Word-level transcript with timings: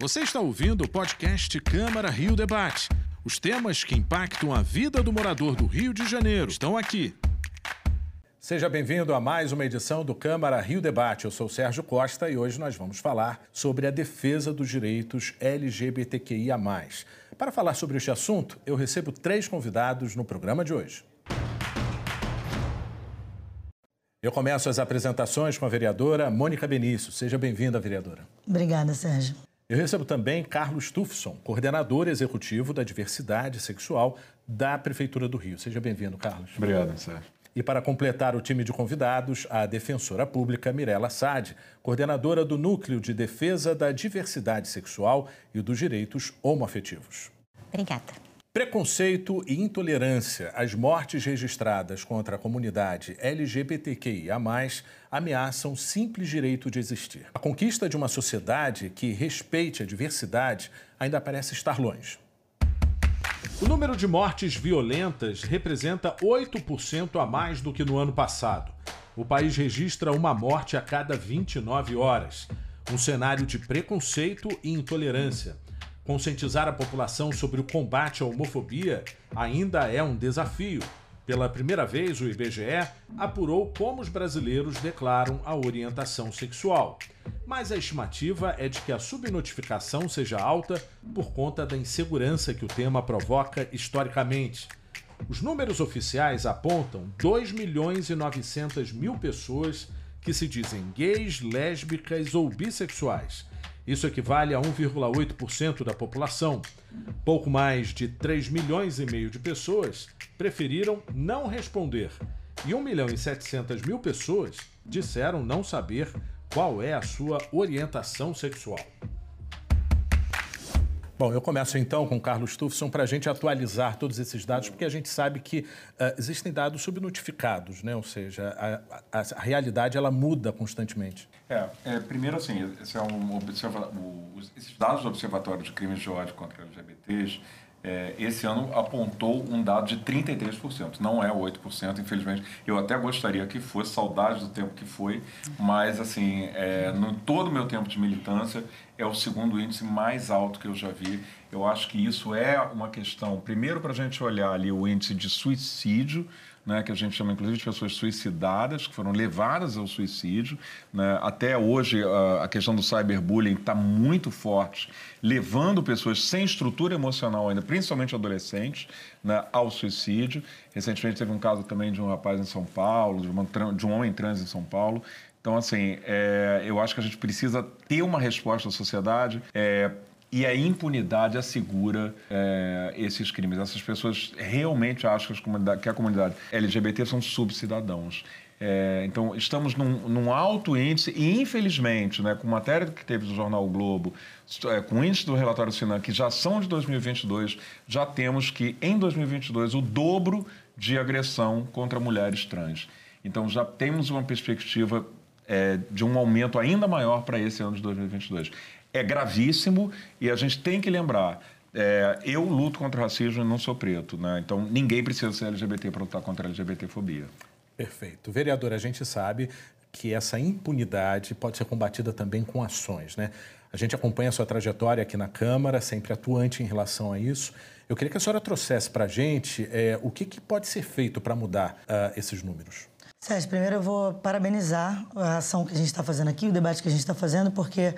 Você 0.00 0.20
está 0.20 0.40
ouvindo 0.40 0.84
o 0.84 0.88
podcast 0.88 1.60
Câmara 1.60 2.08
Rio 2.08 2.34
Debate. 2.34 2.88
Os 3.22 3.38
temas 3.38 3.84
que 3.84 3.94
impactam 3.94 4.50
a 4.50 4.62
vida 4.62 5.02
do 5.02 5.12
morador 5.12 5.54
do 5.54 5.66
Rio 5.66 5.92
de 5.92 6.08
Janeiro 6.08 6.50
estão 6.50 6.74
aqui. 6.74 7.14
Seja 8.40 8.66
bem-vindo 8.70 9.12
a 9.12 9.20
mais 9.20 9.52
uma 9.52 9.62
edição 9.62 10.02
do 10.02 10.14
Câmara 10.14 10.58
Rio 10.58 10.80
Debate. 10.80 11.26
Eu 11.26 11.30
sou 11.30 11.50
Sérgio 11.50 11.82
Costa 11.82 12.30
e 12.30 12.38
hoje 12.38 12.58
nós 12.58 12.76
vamos 12.76 12.98
falar 12.98 13.46
sobre 13.52 13.86
a 13.86 13.90
defesa 13.90 14.54
dos 14.54 14.70
direitos 14.70 15.34
LGBTQIA. 15.38 16.58
Para 17.36 17.52
falar 17.52 17.74
sobre 17.74 17.98
este 17.98 18.10
assunto, 18.10 18.58
eu 18.64 18.76
recebo 18.76 19.12
três 19.12 19.48
convidados 19.48 20.16
no 20.16 20.24
programa 20.24 20.64
de 20.64 20.72
hoje. 20.72 21.04
Eu 24.22 24.32
começo 24.32 24.66
as 24.70 24.78
apresentações 24.78 25.58
com 25.58 25.66
a 25.66 25.68
vereadora 25.68 26.30
Mônica 26.30 26.66
Benício. 26.66 27.12
Seja 27.12 27.36
bem-vinda, 27.36 27.78
vereadora. 27.78 28.26
Obrigada, 28.48 28.94
Sérgio. 28.94 29.49
Eu 29.70 29.76
recebo 29.76 30.04
também 30.04 30.42
Carlos 30.42 30.90
Tufson, 30.90 31.36
coordenador 31.44 32.08
executivo 32.08 32.74
da 32.74 32.82
diversidade 32.82 33.60
sexual 33.60 34.18
da 34.44 34.76
Prefeitura 34.76 35.28
do 35.28 35.36
Rio. 35.36 35.56
Seja 35.56 35.80
bem-vindo, 35.80 36.18
Carlos. 36.18 36.50
Obrigado, 36.56 36.98
Sérgio. 36.98 37.30
E 37.54 37.62
para 37.62 37.80
completar 37.80 38.34
o 38.34 38.40
time 38.40 38.64
de 38.64 38.72
convidados, 38.72 39.46
a 39.48 39.66
defensora 39.66 40.26
pública 40.26 40.72
Mirela 40.72 41.08
Sade, 41.08 41.54
coordenadora 41.84 42.44
do 42.44 42.58
Núcleo 42.58 43.00
de 43.00 43.14
Defesa 43.14 43.72
da 43.72 43.92
Diversidade 43.92 44.66
Sexual 44.66 45.28
e 45.54 45.62
dos 45.62 45.78
Direitos 45.78 46.32
Homoafetivos. 46.42 47.30
Obrigada. 47.68 48.29
Preconceito 48.52 49.44
e 49.46 49.54
intolerância. 49.62 50.50
As 50.56 50.74
mortes 50.74 51.24
registradas 51.24 52.02
contra 52.02 52.34
a 52.34 52.38
comunidade 52.38 53.16
LGBTQIA, 53.20 54.34
ameaçam 55.08 55.74
o 55.74 55.76
simples 55.76 56.28
direito 56.28 56.68
de 56.68 56.80
existir. 56.80 57.28
A 57.32 57.38
conquista 57.38 57.88
de 57.88 57.96
uma 57.96 58.08
sociedade 58.08 58.90
que 58.90 59.12
respeite 59.12 59.84
a 59.84 59.86
diversidade 59.86 60.68
ainda 60.98 61.20
parece 61.20 61.52
estar 61.52 61.78
longe. 61.78 62.18
O 63.62 63.68
número 63.68 63.94
de 63.96 64.08
mortes 64.08 64.56
violentas 64.56 65.44
representa 65.44 66.16
8% 66.20 67.22
a 67.22 67.26
mais 67.26 67.60
do 67.60 67.72
que 67.72 67.84
no 67.84 67.98
ano 67.98 68.12
passado. 68.12 68.72
O 69.14 69.24
país 69.24 69.56
registra 69.56 70.10
uma 70.10 70.34
morte 70.34 70.76
a 70.76 70.82
cada 70.82 71.16
29 71.16 71.94
horas. 71.94 72.48
Um 72.90 72.98
cenário 72.98 73.46
de 73.46 73.60
preconceito 73.60 74.48
e 74.64 74.72
intolerância. 74.72 75.56
Conscientizar 76.04 76.66
a 76.66 76.72
população 76.72 77.30
sobre 77.30 77.60
o 77.60 77.64
combate 77.64 78.22
à 78.22 78.26
homofobia 78.26 79.04
ainda 79.34 79.86
é 79.86 80.02
um 80.02 80.16
desafio. 80.16 80.80
Pela 81.26 81.48
primeira 81.48 81.86
vez, 81.86 82.20
o 82.20 82.28
IBGE 82.28 82.88
apurou 83.16 83.72
como 83.78 84.00
os 84.02 84.08
brasileiros 84.08 84.78
declaram 84.78 85.40
a 85.44 85.54
orientação 85.54 86.32
sexual. 86.32 86.98
Mas 87.46 87.70
a 87.70 87.76
estimativa 87.76 88.56
é 88.58 88.68
de 88.68 88.80
que 88.80 88.90
a 88.90 88.98
subnotificação 88.98 90.08
seja 90.08 90.38
alta 90.38 90.82
por 91.14 91.32
conta 91.32 91.64
da 91.66 91.76
insegurança 91.76 92.54
que 92.54 92.64
o 92.64 92.68
tema 92.68 93.02
provoca 93.02 93.68
historicamente. 93.70 94.66
Os 95.28 95.42
números 95.42 95.80
oficiais 95.80 96.46
apontam 96.46 97.12
2 97.18 97.52
milhões 97.52 98.08
e 98.08 98.14
900 98.14 98.90
mil 98.90 99.16
pessoas 99.16 99.88
que 100.22 100.32
se 100.32 100.48
dizem 100.48 100.90
gays, 100.96 101.40
lésbicas 101.40 102.34
ou 102.34 102.48
bissexuais 102.48 103.49
isso 103.86 104.06
equivale 104.06 104.54
a 104.54 104.60
1,8% 104.60 105.84
da 105.84 105.94
população. 105.94 106.62
Pouco 107.24 107.48
mais 107.48 107.88
de 107.88 108.08
3 108.08 108.48
milhões 108.48 108.98
e 108.98 109.06
meio 109.06 109.30
de 109.30 109.38
pessoas 109.38 110.08
preferiram 110.36 111.02
não 111.14 111.46
responder 111.46 112.10
e 112.66 112.74
1 112.74 112.82
milhão 112.82 113.06
e 113.06 113.16
700 113.16 113.82
mil 113.82 113.98
pessoas 113.98 114.56
disseram 114.84 115.42
não 115.44 115.64
saber 115.64 116.12
qual 116.52 116.82
é 116.82 116.92
a 116.92 117.02
sua 117.02 117.38
orientação 117.52 118.34
sexual. 118.34 118.80
Bom, 121.20 121.34
eu 121.34 121.40
começo 121.42 121.76
então 121.76 122.06
com 122.06 122.16
o 122.16 122.20
Carlos 122.20 122.56
Tufson 122.56 122.88
para 122.88 123.02
a 123.02 123.06
gente 123.06 123.28
atualizar 123.28 123.96
todos 123.98 124.18
esses 124.18 124.46
dados, 124.46 124.70
porque 124.70 124.86
a 124.86 124.88
gente 124.88 125.06
sabe 125.06 125.38
que 125.38 125.58
uh, 125.58 126.14
existem 126.16 126.50
dados 126.50 126.80
subnotificados, 126.80 127.82
né? 127.82 127.94
ou 127.94 128.02
seja, 128.02 128.56
a, 128.56 129.18
a, 129.18 129.22
a, 129.36 129.40
realidade 129.42 129.98
ela 129.98 130.10
muda 130.10 130.50
constantemente. 130.50 131.28
É, 131.46 131.68
é 131.84 132.00
primeiro 132.00 132.38
assim, 132.38 132.74
esse 132.80 132.96
é 132.96 133.02
um 133.02 133.36
observa 133.36 133.88
o, 133.88 134.40
esses 134.56 134.74
dados 134.78 135.02
do 135.02 135.08
Observatório 135.08 135.62
de 135.62 135.72
Crimes 135.72 135.98
de 136.00 136.08
Ódio 136.08 136.32
contra 136.32 136.62
LGBTs 136.62 137.38
é, 137.82 138.14
esse 138.18 138.46
ano 138.46 138.70
apontou 138.74 139.42
um 139.50 139.62
dado 139.62 139.86
de 139.86 139.96
33%, 139.98 141.00
não 141.00 141.24
é 141.24 141.30
8%, 141.30 141.98
infelizmente. 141.98 142.42
Eu 142.66 142.78
até 142.78 142.96
gostaria 142.96 143.46
que 143.46 143.58
fosse, 143.58 143.94
saudade 143.94 144.40
do 144.40 144.48
tempo 144.48 144.74
que 144.74 144.84
foi, 144.84 145.22
mas 145.58 145.98
assim, 145.98 146.44
é, 146.54 146.92
no 146.92 147.14
todo 147.14 147.48
o 147.48 147.52
meu 147.52 147.66
tempo 147.66 147.88
de 147.88 147.98
militância, 147.98 148.64
é 148.98 149.06
o 149.06 149.14
segundo 149.14 149.58
índice 149.58 149.82
mais 149.82 150.30
alto 150.30 150.60
que 150.60 150.66
eu 150.66 150.74
já 150.74 150.90
vi. 150.90 151.24
Eu 151.50 151.66
acho 151.66 151.88
que 151.88 152.04
isso 152.04 152.34
é 152.34 152.60
uma 152.60 152.90
questão, 152.90 153.40
primeiro 153.40 153.80
para 153.80 153.92
a 153.92 153.94
gente 153.94 154.22
olhar 154.22 154.52
ali 154.52 154.70
o 154.70 154.86
índice 154.86 155.14
de 155.14 155.30
suicídio, 155.30 156.28
né, 156.70 156.84
que 156.84 156.92
a 156.92 156.94
gente 156.94 157.16
chama 157.16 157.32
inclusive 157.32 157.58
de 157.58 157.64
pessoas 157.64 157.94
suicidadas, 157.94 158.86
que 158.86 158.94
foram 158.94 159.10
levadas 159.10 159.76
ao 159.76 159.88
suicídio. 159.88 160.56
Né? 160.94 161.18
Até 161.20 161.58
hoje, 161.58 162.02
a, 162.04 162.44
a 162.44 162.48
questão 162.48 162.76
do 162.76 162.82
cyberbullying 162.82 163.54
está 163.54 163.74
muito 163.74 164.30
forte, 164.30 164.88
levando 165.20 165.82
pessoas 165.82 166.22
sem 166.22 166.44
estrutura 166.44 166.94
emocional 166.94 167.48
ainda, 167.48 167.60
principalmente 167.60 168.14
adolescentes, 168.14 168.86
né, 169.22 169.44
ao 169.52 169.68
suicídio. 169.68 170.42
Recentemente 170.72 171.18
teve 171.18 171.32
um 171.32 171.38
caso 171.40 171.64
também 171.64 171.90
de 171.90 172.00
um 172.00 172.08
rapaz 172.08 172.38
em 172.38 172.44
São 172.44 172.64
Paulo, 172.64 173.20
de, 173.20 173.28
uma, 173.28 173.44
de 173.74 173.84
um 173.84 173.90
homem 173.90 174.12
trans 174.12 174.40
em 174.40 174.46
São 174.46 174.62
Paulo. 174.62 175.02
Então, 175.40 175.56
assim, 175.56 175.98
é, 176.04 176.62
eu 176.64 176.78
acho 176.78 176.94
que 176.94 177.00
a 177.00 177.02
gente 177.02 177.16
precisa 177.16 177.66
ter 177.88 178.02
uma 178.02 178.20
resposta 178.20 178.68
da 178.68 178.72
sociedade. 178.72 179.42
É, 179.52 179.90
e 180.32 180.46
a 180.46 180.54
impunidade 180.54 181.36
assegura 181.36 182.14
é, 182.30 182.94
esses 182.96 183.30
crimes. 183.30 183.58
Essas 183.58 183.82
pessoas 183.82 184.32
realmente 184.36 185.06
acham 185.06 185.34
que 185.80 185.88
a 185.88 185.94
comunidade 185.94 186.34
LGBT 186.52 187.04
são 187.04 187.20
subcidadãos. 187.20 188.24
É, 188.62 189.04
então, 189.06 189.34
estamos 189.34 189.74
num, 189.74 190.06
num, 190.06 190.30
alto 190.30 190.76
índice 190.76 191.10
e, 191.16 191.40
infelizmente, 191.40 192.20
né, 192.20 192.34
com 192.34 192.46
matéria 192.46 192.86
que 192.86 193.02
teve 193.02 193.26
do 193.26 193.34
jornal 193.34 193.64
o 193.64 193.70
Globo, 193.70 194.12
é, 194.66 194.82
com 194.82 194.96
o 194.96 195.04
índice 195.04 195.24
do 195.24 195.34
relatório 195.34 195.72
Sinan, 195.72 195.98
que 195.98 196.12
já 196.12 196.30
são 196.30 196.60
de 196.60 196.68
2022, 196.68 197.56
já 197.88 198.04
temos 198.04 198.50
que, 198.50 198.76
em 198.82 198.98
2022, 198.98 199.74
o 199.74 199.80
dobro 199.80 200.46
de 200.76 200.98
agressão 200.98 201.66
contra 201.72 201.98
mulheres 201.98 202.44
trans. 202.44 202.86
Então, 203.24 203.48
já 203.48 203.64
temos 203.64 204.10
uma 204.10 204.22
perspectiva 204.22 205.06
é, 205.48 205.78
de 205.90 206.04
um 206.04 206.18
aumento 206.18 206.58
ainda 206.58 206.86
maior 206.86 207.22
para 207.22 207.38
esse 207.38 207.62
ano 207.62 207.76
de 207.76 207.82
2022 207.82 208.52
é 208.92 209.02
gravíssimo 209.02 209.90
e 210.20 210.30
a 210.30 210.36
gente 210.36 210.60
tem 210.60 210.80
que 210.80 210.90
lembrar. 210.90 211.40
É, 211.72 212.18
eu 212.24 212.44
luto 212.44 212.78
contra 212.78 213.00
o 213.00 213.04
racismo 213.04 213.42
e 213.42 213.46
não 213.46 213.58
sou 213.58 213.74
preto, 213.74 214.16
né? 214.16 214.40
Então 214.44 214.60
ninguém 214.64 215.04
precisa 215.04 215.32
ser 215.32 215.46
LGBT 215.46 215.90
para 215.90 216.02
lutar 216.02 216.20
contra 216.20 216.46
a 216.46 216.48
LGBTfobia. 216.48 217.26
Perfeito. 217.76 218.30
Vereador, 218.32 218.72
a 218.72 218.78
gente 218.78 219.04
sabe 219.04 219.48
que 219.92 220.12
essa 220.12 220.38
impunidade 220.38 221.34
pode 221.34 221.56
ser 221.56 221.64
combatida 221.64 222.12
também 222.12 222.44
com 222.44 222.62
ações, 222.62 223.16
né? 223.16 223.30
A 223.72 223.76
gente 223.76 223.94
acompanha 223.94 224.30
a 224.30 224.32
sua 224.32 224.44
trajetória 224.44 225.02
aqui 225.02 225.16
na 225.16 225.28
Câmara, 225.28 225.80
sempre 225.80 226.12
atuante 226.12 226.62
em 226.62 226.66
relação 226.66 227.12
a 227.12 227.18
isso. 227.18 227.52
Eu 227.88 227.94
queria 227.96 228.10
que 228.10 228.16
a 228.16 228.20
senhora 228.20 228.40
trouxesse 228.40 228.90
para 228.90 229.04
a 229.04 229.08
gente 229.08 229.68
é, 229.70 229.98
o 230.02 230.10
que, 230.10 230.24
que, 230.24 230.40
pode 230.40 230.66
ser 230.66 230.82
feito 230.82 231.20
para 231.20 231.34
mudar 231.34 231.80
uh, 231.82 232.12
esses 232.16 232.42
números. 232.42 232.88
Sérgio, 233.20 233.48
primeiro 233.48 233.76
eu 233.76 233.82
vou 233.82 234.14
parabenizar 234.14 235.06
a 235.14 235.38
ação 235.38 235.64
que 235.64 235.72
a 235.72 235.76
gente 235.76 235.86
está 235.86 236.02
fazendo 236.02 236.28
aqui, 236.28 236.48
o 236.48 236.52
debate 236.52 236.82
que 236.82 236.88
a 236.88 236.90
gente 236.90 237.00
está 237.00 237.14
fazendo, 237.14 237.50
porque 237.50 237.94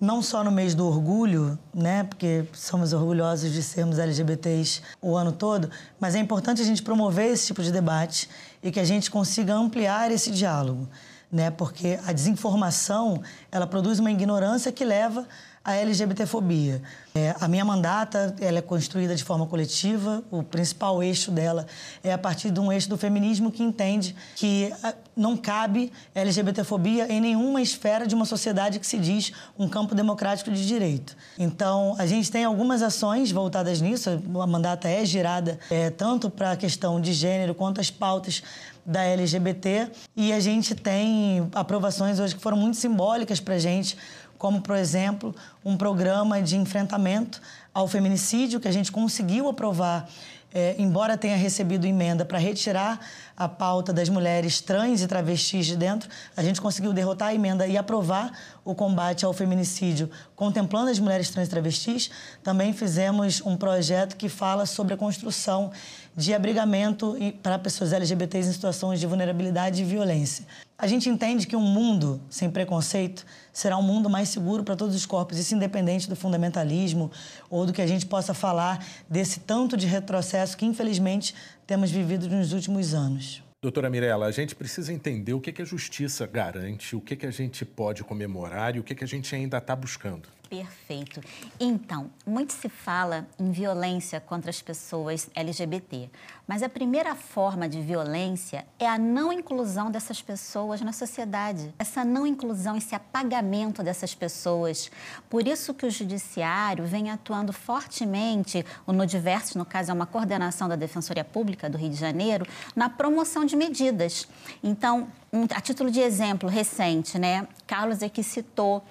não 0.00 0.22
só 0.22 0.42
no 0.42 0.50
mês 0.50 0.74
do 0.74 0.86
orgulho, 0.86 1.58
né, 1.74 2.04
porque 2.04 2.46
somos 2.54 2.92
orgulhosos 2.94 3.52
de 3.52 3.62
sermos 3.62 3.98
LGBTs 3.98 4.80
o 5.02 5.14
ano 5.14 5.30
todo, 5.30 5.70
mas 6.00 6.14
é 6.14 6.18
importante 6.18 6.62
a 6.62 6.64
gente 6.64 6.82
promover 6.82 7.30
esse 7.30 7.48
tipo 7.48 7.62
de 7.62 7.70
debate 7.70 8.28
e 8.62 8.70
que 8.72 8.80
a 8.80 8.84
gente 8.84 9.10
consiga 9.10 9.54
ampliar 9.54 10.10
esse 10.10 10.30
diálogo, 10.30 10.88
né, 11.30 11.50
porque 11.50 11.98
a 12.06 12.12
desinformação 12.12 13.22
ela 13.50 13.66
produz 13.66 13.98
uma 13.98 14.10
ignorância 14.10 14.72
que 14.72 14.84
leva 14.84 15.26
a 15.62 15.74
LGBTfobia. 15.74 16.80
É, 17.14 17.34
a 17.38 17.46
minha 17.46 17.64
mandata 17.64 18.34
ela 18.40 18.58
é 18.58 18.62
construída 18.62 19.14
de 19.14 19.22
forma 19.22 19.46
coletiva. 19.46 20.22
O 20.30 20.42
principal 20.42 21.02
eixo 21.02 21.30
dela 21.30 21.66
é 22.02 22.12
a 22.12 22.18
partir 22.18 22.50
de 22.50 22.58
um 22.58 22.72
eixo 22.72 22.88
do 22.88 22.96
feminismo 22.96 23.50
que 23.50 23.62
entende 23.62 24.16
que 24.36 24.72
ah, 24.82 24.94
não 25.14 25.36
cabe 25.36 25.92
LGBTfobia 26.14 27.12
em 27.12 27.20
nenhuma 27.20 27.60
esfera 27.60 28.06
de 28.06 28.14
uma 28.14 28.24
sociedade 28.24 28.78
que 28.78 28.86
se 28.86 28.98
diz 28.98 29.32
um 29.58 29.68
campo 29.68 29.94
democrático 29.94 30.50
de 30.50 30.66
direito. 30.66 31.14
Então, 31.38 31.94
a 31.98 32.06
gente 32.06 32.30
tem 32.30 32.44
algumas 32.44 32.82
ações 32.82 33.30
voltadas 33.30 33.80
nisso. 33.82 34.08
A 34.40 34.46
mandata 34.46 34.88
é 34.88 35.04
girada 35.04 35.58
é, 35.70 35.90
tanto 35.90 36.30
para 36.30 36.52
a 36.52 36.56
questão 36.56 37.00
de 37.00 37.12
gênero 37.12 37.54
quanto 37.54 37.80
as 37.80 37.90
pautas 37.90 38.42
da 38.90 39.04
LGBT. 39.04 39.88
E 40.16 40.32
a 40.32 40.40
gente 40.40 40.74
tem 40.74 41.48
aprovações 41.54 42.18
hoje 42.18 42.34
que 42.34 42.42
foram 42.42 42.56
muito 42.56 42.76
simbólicas 42.76 43.38
para 43.38 43.54
a 43.54 43.58
gente 43.58 43.96
como, 44.36 44.62
por 44.62 44.74
exemplo, 44.74 45.34
um 45.62 45.76
programa 45.76 46.40
de 46.40 46.56
enfrentamento 46.56 47.42
ao 47.74 47.86
feminicídio 47.86 48.58
que 48.58 48.66
a 48.66 48.72
gente 48.72 48.90
conseguiu 48.90 49.48
aprovar 49.48 50.08
é, 50.52 50.74
embora 50.78 51.16
tenha 51.16 51.36
recebido 51.36 51.86
emenda 51.86 52.24
para 52.24 52.38
retirar 52.38 53.00
a 53.36 53.48
pauta 53.48 53.92
das 53.92 54.08
mulheres 54.08 54.60
trans 54.60 55.00
e 55.00 55.06
travestis 55.06 55.66
de 55.66 55.76
dentro, 55.76 56.10
a 56.36 56.42
gente 56.42 56.60
conseguiu 56.60 56.92
derrotar 56.92 57.28
a 57.28 57.34
emenda 57.34 57.66
e 57.66 57.76
aprovar 57.76 58.32
o 58.64 58.74
combate 58.74 59.24
ao 59.24 59.32
feminicídio, 59.32 60.10
contemplando 60.34 60.90
as 60.90 60.98
mulheres 60.98 61.30
trans 61.30 61.46
e 61.46 61.50
travestis. 61.50 62.10
Também 62.42 62.72
fizemos 62.72 63.40
um 63.44 63.56
projeto 63.56 64.16
que 64.16 64.28
fala 64.28 64.66
sobre 64.66 64.94
a 64.94 64.96
construção 64.96 65.70
de 66.20 66.34
abrigamento 66.34 67.16
para 67.42 67.58
pessoas 67.58 67.94
LGBTs 67.94 68.50
em 68.50 68.52
situações 68.52 69.00
de 69.00 69.06
vulnerabilidade 69.06 69.80
e 69.80 69.84
violência. 69.84 70.44
A 70.76 70.86
gente 70.86 71.08
entende 71.08 71.46
que 71.46 71.56
um 71.56 71.62
mundo 71.62 72.20
sem 72.28 72.50
preconceito 72.50 73.24
será 73.52 73.78
um 73.78 73.82
mundo 73.82 74.10
mais 74.10 74.28
seguro 74.28 74.62
para 74.62 74.76
todos 74.76 74.94
os 74.94 75.06
corpos, 75.06 75.38
isso 75.38 75.54
independente 75.54 76.08
do 76.08 76.14
fundamentalismo 76.14 77.10
ou 77.48 77.64
do 77.64 77.72
que 77.72 77.80
a 77.80 77.86
gente 77.86 78.04
possa 78.04 78.34
falar 78.34 78.84
desse 79.08 79.40
tanto 79.40 79.78
de 79.78 79.86
retrocesso 79.86 80.56
que, 80.56 80.66
infelizmente, 80.66 81.34
temos 81.66 81.90
vivido 81.90 82.28
nos 82.28 82.52
últimos 82.52 82.92
anos. 82.92 83.42
Doutora 83.62 83.88
Mirella, 83.88 84.26
a 84.26 84.30
gente 84.30 84.54
precisa 84.54 84.92
entender 84.92 85.32
o 85.32 85.40
que, 85.40 85.52
que 85.52 85.62
a 85.62 85.66
justiça 85.66 86.26
garante, 86.26 86.96
o 86.96 87.00
que, 87.00 87.16
que 87.16 87.26
a 87.26 87.30
gente 87.30 87.64
pode 87.64 88.04
comemorar 88.04 88.76
e 88.76 88.80
o 88.80 88.82
que, 88.82 88.94
que 88.94 89.04
a 89.04 89.08
gente 89.08 89.34
ainda 89.34 89.56
está 89.56 89.74
buscando. 89.74 90.28
Perfeito. 90.50 91.20
Então, 91.60 92.10
muito 92.26 92.52
se 92.52 92.68
fala 92.68 93.24
em 93.38 93.52
violência 93.52 94.18
contra 94.18 94.50
as 94.50 94.60
pessoas 94.60 95.30
LGBT, 95.32 96.10
mas 96.44 96.64
a 96.64 96.68
primeira 96.68 97.14
forma 97.14 97.68
de 97.68 97.80
violência 97.80 98.66
é 98.76 98.88
a 98.88 98.98
não 98.98 99.32
inclusão 99.32 99.92
dessas 99.92 100.20
pessoas 100.20 100.80
na 100.80 100.92
sociedade. 100.92 101.72
Essa 101.78 102.04
não 102.04 102.26
inclusão, 102.26 102.76
esse 102.76 102.96
apagamento 102.96 103.80
dessas 103.84 104.12
pessoas. 104.12 104.90
Por 105.28 105.46
isso 105.46 105.72
que 105.72 105.86
o 105.86 105.90
judiciário 105.90 106.84
vem 106.84 107.12
atuando 107.12 107.52
fortemente, 107.52 108.66
o 108.88 108.92
Nodiverso, 108.92 109.56
no 109.56 109.64
caso, 109.64 109.92
é 109.92 109.94
uma 109.94 110.06
coordenação 110.06 110.68
da 110.68 110.74
Defensoria 110.74 111.22
Pública 111.22 111.70
do 111.70 111.78
Rio 111.78 111.90
de 111.90 111.96
Janeiro, 111.96 112.44
na 112.74 112.90
promoção 112.90 113.44
de 113.44 113.54
medidas. 113.54 114.26
Então, 114.64 115.06
um, 115.32 115.44
a 115.54 115.60
título 115.60 115.92
de 115.92 116.00
exemplo 116.00 116.48
recente, 116.48 117.20
né, 117.20 117.46
Carlos 117.68 118.02
aqui 118.02 118.24
citou 118.24 118.82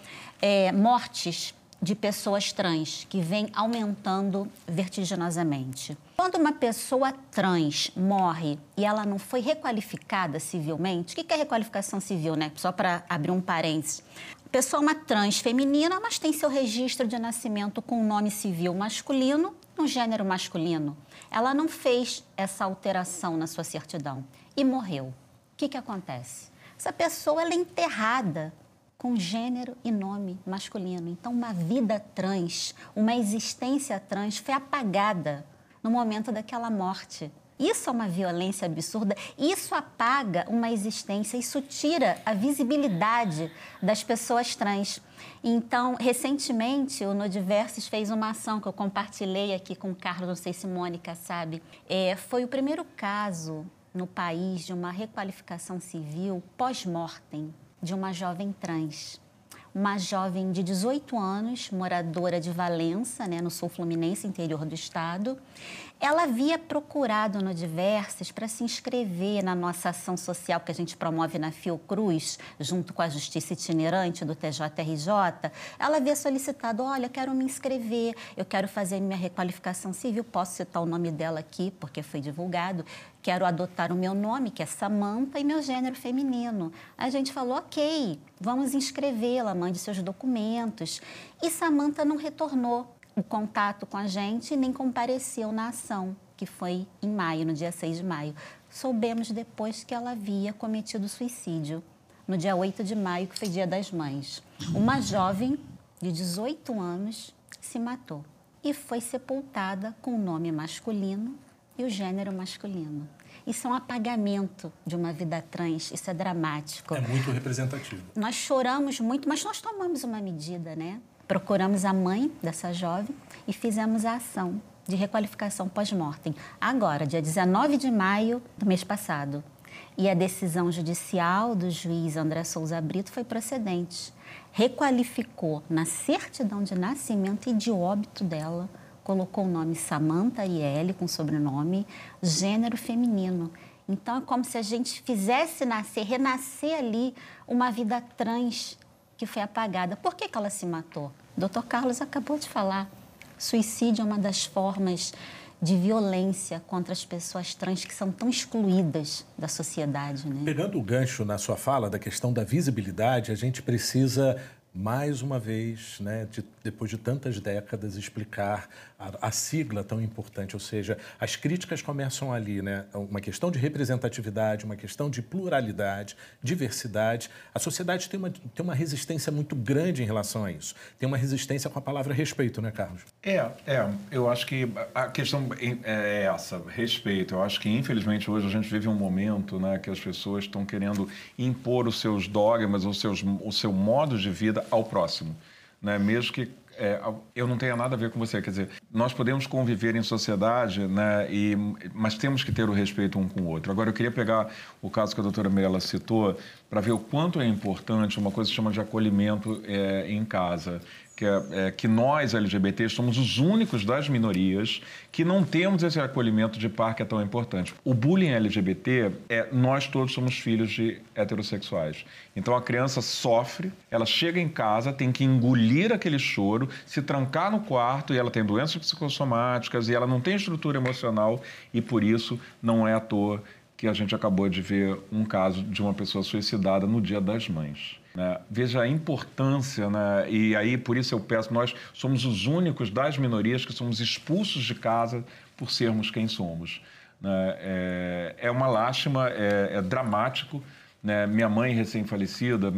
é, 0.41 0.71
mortes 0.71 1.53
de 1.81 1.95
pessoas 1.95 2.51
trans, 2.51 3.05
que 3.09 3.21
vem 3.21 3.49
aumentando 3.53 4.51
vertiginosamente. 4.67 5.97
Quando 6.17 6.35
uma 6.35 6.51
pessoa 6.51 7.13
trans 7.31 7.89
morre 7.95 8.59
e 8.75 8.83
ela 8.83 9.05
não 9.05 9.17
foi 9.17 9.39
requalificada 9.39 10.39
civilmente, 10.39 11.13
o 11.13 11.23
que 11.23 11.33
é 11.33 11.37
requalificação 11.37 12.01
civil, 12.01 12.35
né? 12.35 12.51
Só 12.55 12.71
para 12.71 13.03
abrir 13.07 13.31
um 13.31 13.39
parênteses. 13.39 14.03
A 14.45 14.49
pessoa 14.49 14.81
é 14.81 14.83
uma 14.83 14.95
trans 14.95 15.39
feminina, 15.39 15.99
mas 16.01 16.19
tem 16.19 16.33
seu 16.33 16.49
registro 16.49 17.07
de 17.07 17.17
nascimento 17.17 17.81
com 17.81 18.03
nome 18.03 18.29
civil 18.29 18.73
masculino, 18.73 19.55
no 19.77 19.87
gênero 19.87 20.25
masculino. 20.25 20.97
Ela 21.31 21.53
não 21.53 21.69
fez 21.69 22.23
essa 22.35 22.65
alteração 22.65 23.37
na 23.37 23.47
sua 23.47 23.63
certidão 23.63 24.25
e 24.57 24.65
morreu. 24.65 25.05
O 25.05 25.13
que, 25.55 25.69
que 25.69 25.77
acontece? 25.77 26.49
Essa 26.77 26.91
pessoa 26.91 27.43
é 27.43 27.53
enterrada 27.53 28.53
com 28.99 29.15
gênero 29.15 29.77
e 29.81 29.91
nome 29.93 30.37
masculino. 30.45 31.09
Então, 31.09 31.31
uma 31.31 31.53
vida 31.53 32.01
trans, 32.13 32.75
uma 32.93 33.15
existência 33.15 33.97
trans 33.97 34.37
foi 34.37 34.53
apagada 34.53 35.45
no 35.81 35.89
momento 35.89 36.33
daquela 36.33 36.69
morte. 36.69 37.31
Isso 37.57 37.89
é 37.89 37.93
uma 37.93 38.09
violência 38.09 38.65
absurda, 38.65 39.15
isso 39.37 39.73
apaga 39.73 40.45
uma 40.49 40.69
existência, 40.69 41.37
isso 41.37 41.61
tira 41.61 42.21
a 42.25 42.33
visibilidade 42.33 43.49
das 43.81 44.03
pessoas 44.03 44.53
trans. 44.53 45.01
Então, 45.41 45.95
recentemente, 45.97 47.05
o 47.05 47.13
Nodiversos 47.13 47.87
fez 47.87 48.11
uma 48.11 48.31
ação 48.31 48.59
que 48.59 48.67
eu 48.67 48.73
compartilhei 48.73 49.53
aqui 49.53 49.77
com 49.77 49.91
o 49.91 49.95
Carlos, 49.95 50.27
não 50.27 50.35
sei 50.35 50.51
se 50.51 50.67
Mônica 50.67 51.15
sabe. 51.15 51.63
É, 51.87 52.17
foi 52.17 52.43
o 52.43 52.49
primeiro 52.49 52.83
caso 52.97 53.65
no 53.93 54.05
país 54.05 54.65
de 54.65 54.73
uma 54.73 54.91
requalificação 54.91 55.79
civil 55.79 56.43
pós-mortem 56.57 57.53
de 57.81 57.93
uma 57.93 58.13
jovem 58.13 58.53
trans. 58.59 59.19
Uma 59.73 59.97
jovem 59.97 60.51
de 60.51 60.63
18 60.63 61.17
anos, 61.17 61.69
moradora 61.69 62.39
de 62.39 62.51
Valença, 62.51 63.27
né, 63.27 63.39
no 63.41 63.51
sul 63.51 63.69
fluminense, 63.69 64.25
interior 64.25 64.65
do 64.65 64.73
estado. 64.73 65.37
Ela 66.01 66.23
havia 66.23 66.57
procurado 66.57 67.43
no 67.43 67.53
Diversas 67.53 68.31
para 68.31 68.47
se 68.47 68.63
inscrever 68.63 69.43
na 69.43 69.53
nossa 69.53 69.89
ação 69.89 70.15
social 70.15 70.61
que 70.61 70.71
a 70.71 70.75
gente 70.75 70.95
promove 70.95 71.37
na 71.37 71.51
Fiocruz, 71.51 72.39
junto 72.57 72.93
com 72.93 73.01
a 73.01 73.09
Justiça 73.09 73.51
Itinerante 73.51 74.23
do 74.23 74.33
TJRJ. 74.33 75.51
Ela 75.77 75.97
havia 75.97 76.15
solicitado: 76.15 76.83
olha, 76.83 77.07
eu 77.07 77.09
quero 77.09 77.33
me 77.33 77.43
inscrever, 77.43 78.15
eu 78.37 78.45
quero 78.45 78.69
fazer 78.69 79.01
minha 79.01 79.17
requalificação 79.17 79.91
civil. 79.91 80.23
Posso 80.23 80.53
citar 80.53 80.81
o 80.81 80.85
nome 80.85 81.11
dela 81.11 81.41
aqui, 81.41 81.69
porque 81.81 82.01
foi 82.01 82.21
divulgado. 82.21 82.85
Quero 83.21 83.45
adotar 83.45 83.91
o 83.91 83.95
meu 83.95 84.13
nome, 84.13 84.51
que 84.51 84.63
é 84.63 84.65
Samanta, 84.65 85.37
e 85.37 85.43
meu 85.43 85.61
gênero 85.61 85.97
feminino. 85.97 86.71
A 86.97 87.09
gente 87.09 87.33
falou: 87.33 87.57
ok, 87.57 88.17
vamos 88.39 88.73
inscrevê-la, 88.73 89.53
mande 89.53 89.77
seus 89.77 90.01
documentos. 90.01 91.01
E 91.43 91.49
Samanta 91.49 92.05
não 92.05 92.15
retornou 92.15 92.95
o 93.19 93.23
contato 93.23 93.85
com 93.85 93.97
a 93.97 94.07
gente 94.07 94.55
nem 94.55 94.71
compareceu 94.71 95.51
na 95.51 95.67
ação, 95.67 96.15
que 96.37 96.45
foi 96.45 96.87
em 97.01 97.09
maio, 97.09 97.45
no 97.45 97.53
dia 97.53 97.71
6 97.71 97.97
de 97.97 98.03
maio. 98.03 98.33
Soubemos 98.69 99.29
depois 99.29 99.83
que 99.83 99.93
ela 99.93 100.11
havia 100.11 100.53
cometido 100.53 101.09
suicídio, 101.09 101.83
no 102.25 102.37
dia 102.37 102.55
8 102.55 102.81
de 102.81 102.95
maio, 102.95 103.27
que 103.27 103.37
foi 103.37 103.49
dia 103.49 103.67
das 103.67 103.91
mães. 103.91 104.41
Uma 104.73 105.01
jovem 105.01 105.59
de 106.01 106.13
18 106.13 106.79
anos 106.79 107.35
se 107.59 107.77
matou 107.77 108.23
e 108.63 108.73
foi 108.73 109.01
sepultada 109.01 109.93
com 110.01 110.15
o 110.15 110.17
nome 110.17 110.49
masculino 110.49 111.35
e 111.77 111.83
o 111.83 111.89
gênero 111.89 112.31
masculino. 112.31 113.07
Isso 113.45 113.67
é 113.67 113.69
um 113.69 113.73
apagamento 113.73 114.71
de 114.85 114.95
uma 114.95 115.11
vida 115.11 115.43
trans, 115.51 115.91
isso 115.91 116.09
é 116.09 116.13
dramático. 116.13 116.95
É 116.95 117.01
muito 117.01 117.31
representativo. 117.31 118.03
Nós 118.15 118.35
choramos 118.35 118.99
muito, 119.01 119.27
mas 119.27 119.43
nós 119.43 119.59
tomamos 119.59 120.05
uma 120.05 120.21
medida, 120.21 120.73
né? 120.75 121.01
Procuramos 121.29 121.85
a 121.85 121.93
mãe 121.93 122.31
dessa 122.41 122.73
jovem 122.73 123.15
e 123.47 123.53
fizemos 123.53 124.03
a 124.03 124.15
ação 124.15 124.59
de 124.87 124.95
requalificação 124.95 125.69
pós-mortem. 125.69 126.33
Agora, 126.59 127.05
dia 127.05 127.21
19 127.21 127.77
de 127.77 127.91
maio 127.91 128.41
do 128.57 128.65
mês 128.65 128.83
passado. 128.83 129.43
E 129.95 130.09
a 130.09 130.15
decisão 130.15 130.71
judicial 130.71 131.53
do 131.53 131.69
juiz 131.69 132.17
André 132.17 132.43
Souza 132.43 132.81
Brito 132.81 133.11
foi 133.11 133.23
procedente. 133.23 134.11
Requalificou 134.51 135.61
na 135.69 135.85
certidão 135.85 136.63
de 136.63 136.73
nascimento 136.73 137.47
e 137.47 137.53
de 137.53 137.69
óbito 137.69 138.23
dela, 138.23 138.67
colocou 139.03 139.45
o 139.45 139.47
nome 139.47 139.75
Samantha 139.75 140.43
Iele, 140.43 140.95
com 140.95 141.07
sobrenome, 141.07 141.85
gênero 142.23 142.75
feminino. 142.75 143.51
Então, 143.87 144.17
é 144.17 144.21
como 144.21 144.43
se 144.43 144.57
a 144.57 144.63
gente 144.63 145.03
fizesse 145.03 145.63
nascer, 145.63 146.05
renascer 146.05 146.75
ali 146.75 147.13
uma 147.47 147.69
vida 147.69 148.01
trans 148.17 148.79
que 149.19 149.25
foi 149.25 149.41
apagada. 149.41 149.97
Por 149.97 150.15
que, 150.15 150.29
que 150.29 150.37
ela 150.37 150.49
se 150.49 150.65
matou? 150.65 151.11
Doutor 151.35 151.65
Carlos 151.65 152.01
acabou 152.01 152.39
de 152.39 152.47
falar. 152.47 152.89
Suicídio 153.37 154.01
é 154.01 154.05
uma 154.05 154.17
das 154.17 154.45
formas 154.45 155.13
de 155.61 155.75
violência 155.75 156.61
contra 156.65 156.93
as 156.93 157.03
pessoas 157.03 157.53
trans 157.53 157.83
que 157.83 157.93
são 157.93 158.13
tão 158.13 158.29
excluídas 158.29 159.25
da 159.37 159.49
sociedade. 159.49 160.25
Né? 160.25 160.43
Pegando 160.45 160.79
o 160.79 160.81
gancho 160.81 161.25
na 161.25 161.37
sua 161.37 161.57
fala 161.57 161.89
da 161.89 161.99
questão 161.99 162.31
da 162.31 162.45
visibilidade, 162.45 163.29
a 163.29 163.35
gente 163.35 163.61
precisa 163.61 164.41
mais 164.73 165.21
uma 165.21 165.37
vez, 165.37 165.97
né, 165.99 166.25
de, 166.31 166.41
depois 166.63 166.89
de 166.89 166.97
tantas 166.97 167.39
décadas, 167.39 167.95
explicar 167.95 168.69
a, 168.97 169.27
a, 169.27 169.31
sigla 169.31 169.83
tão 169.83 170.01
importante. 170.01 170.55
Ou 170.55 170.59
seja, 170.59 170.97
as 171.19 171.35
críticas 171.35 171.81
começam 171.81 172.33
ali, 172.33 172.61
né? 172.61 172.85
Uma 172.93 173.21
questão 173.21 173.49
de 173.49 173.57
representatividade, 173.57 174.65
uma 174.65 174.75
questão 174.75 175.09
de 175.09 175.21
pluralidade, 175.21 176.15
diversidade. 176.43 177.29
A 177.53 177.59
sociedade 177.59 178.09
tem 178.09 178.19
uma, 178.19 178.29
tem 178.29 178.63
uma 178.63 178.75
resistência 178.75 179.31
muito 179.31 179.55
grande 179.55 180.03
em 180.03 180.05
relação 180.05 180.45
a 180.45 180.51
isso. 180.51 180.75
Tem 180.97 181.07
uma 181.07 181.17
resistência 181.17 181.69
com 181.69 181.79
a 181.79 181.81
palavra 181.81 182.13
respeito, 182.13 182.61
né, 182.61 182.71
Carlos? 182.71 183.01
É, 183.23 183.37
é. 183.65 183.89
Eu 184.11 184.29
acho 184.29 184.45
que 184.45 184.69
a 184.93 185.07
questão 185.07 185.49
é 185.83 186.23
essa, 186.23 186.61
respeito. 186.67 187.35
Eu 187.35 187.43
acho 187.43 187.59
que, 187.59 187.69
infelizmente, 187.69 188.29
hoje 188.29 188.47
a 188.47 188.49
gente 188.49 188.69
vive 188.69 188.87
um 188.87 188.95
momento 188.95 189.59
né, 189.59 189.79
que 189.79 189.89
as 189.89 189.99
pessoas 189.99 190.45
estão 190.45 190.65
querendo 190.65 191.07
impor 191.37 191.87
os 191.87 191.99
seus 191.99 192.27
dogmas, 192.27 192.85
os 192.85 192.99
seus, 192.99 193.23
o 193.23 193.51
seu 193.51 193.71
modo 193.71 194.17
de 194.17 194.29
vida 194.29 194.65
ao 194.69 194.83
próximo. 194.83 195.35
Né? 195.81 195.97
Mesmo 195.97 196.33
que 196.33 196.49
é, 196.79 197.01
eu 197.35 197.45
não 197.45 197.57
tenha 197.57 197.75
nada 197.75 197.95
a 197.95 197.97
ver 197.97 198.09
com 198.09 198.17
você. 198.17 198.41
Quer 198.41 198.51
dizer, 198.51 198.69
nós 198.91 199.13
podemos 199.13 199.45
conviver 199.45 199.95
em 199.95 200.01
sociedade, 200.01 200.87
né, 200.87 201.27
e, 201.29 201.57
mas 201.93 202.15
temos 202.15 202.41
que 202.41 202.53
ter 202.53 202.69
o 202.69 202.71
respeito 202.71 203.19
um 203.19 203.27
com 203.27 203.41
o 203.41 203.47
outro. 203.47 203.69
Agora, 203.69 203.89
eu 203.89 203.93
queria 203.93 204.11
pegar 204.11 204.49
o 204.81 204.89
caso 204.89 205.13
que 205.13 205.19
a 205.19 205.23
doutora 205.23 205.49
Mirella 205.49 205.81
citou, 205.81 206.37
para 206.69 206.79
ver 206.79 206.93
o 206.93 206.99
quanto 206.99 207.41
é 207.41 207.45
importante 207.45 208.17
uma 208.17 208.31
coisa 208.31 208.49
que 208.49 208.55
chama 208.55 208.71
de 208.71 208.79
acolhimento 208.79 209.61
é, 209.67 210.09
em 210.09 210.23
casa 210.23 210.79
que, 211.19 211.25
é, 211.25 211.43
é, 211.51 211.71
que 211.71 211.85
nós, 211.85 212.33
LGBTs, 212.33 212.95
somos 212.95 213.17
os 213.17 213.39
únicos 213.39 213.83
das 213.83 214.07
minorias 214.07 214.81
que 215.11 215.25
não 215.25 215.43
temos 215.43 215.83
esse 215.83 215.99
acolhimento 215.99 216.57
de 216.57 216.69
par 216.69 216.95
que 216.95 217.01
é 217.01 217.05
tão 217.05 217.21
importante. 217.21 217.75
O 217.83 217.93
bullying 217.93 218.29
LGBT 218.29 219.11
é 219.27 219.49
nós 219.51 219.85
todos 219.85 220.13
somos 220.13 220.39
filhos 220.39 220.71
de 220.71 221.01
heterossexuais. 221.13 222.05
Então 222.33 222.55
a 222.55 222.61
criança 222.61 223.01
sofre, 223.01 223.69
ela 223.91 224.05
chega 224.05 224.39
em 224.39 224.47
casa, 224.47 224.93
tem 224.93 225.11
que 225.11 225.25
engolir 225.25 225.91
aquele 225.91 226.17
choro, 226.17 226.69
se 226.85 227.01
trancar 227.01 227.51
no 227.51 227.59
quarto 227.59 228.13
e 228.13 228.17
ela 228.17 228.31
tem 228.31 228.45
doenças 228.45 228.77
psicossomáticas 228.77 229.89
e 229.89 229.93
ela 229.93 230.07
não 230.07 230.21
tem 230.21 230.37
estrutura 230.37 230.77
emocional 230.77 231.41
e 231.73 231.81
por 231.81 232.01
isso 232.01 232.39
não 232.63 232.87
é 232.87 232.93
à 232.93 232.99
toa 233.01 233.43
que 233.75 233.89
a 233.89 233.93
gente 233.93 234.15
acabou 234.15 234.47
de 234.47 234.61
ver 234.61 234.97
um 235.11 235.25
caso 235.25 235.63
de 235.63 235.81
uma 235.81 235.93
pessoa 235.93 236.23
suicidada 236.23 236.87
no 236.87 237.01
Dia 237.01 237.19
das 237.19 237.49
Mães. 237.49 237.98
Né? 238.19 238.37
Veja 238.51 238.81
a 238.81 238.87
importância, 238.87 239.89
né? 239.89 240.29
e 240.29 240.53
aí 240.53 240.77
por 240.77 240.97
isso 240.97 241.15
eu 241.15 241.21
peço, 241.21 241.53
nós 241.53 241.73
somos 241.93 242.25
os 242.25 242.47
únicos 242.47 242.89
das 242.89 243.17
minorias 243.17 243.63
que 243.63 243.71
somos 243.71 244.01
expulsos 244.01 244.65
de 244.65 244.75
casa 244.75 245.23
por 245.55 245.71
sermos 245.71 246.11
quem 246.11 246.27
somos. 246.27 246.81
Né? 247.21 247.55
É, 247.59 248.35
é, 248.39 248.51
uma 248.51 248.67
lástima, 248.67 249.29
é, 249.29 249.69
é 249.75 249.81
dramático. 249.81 250.61
Né? 251.01 251.25
Minha 251.27 251.47
mãe, 251.47 251.73
recém-falecida, 251.73 252.73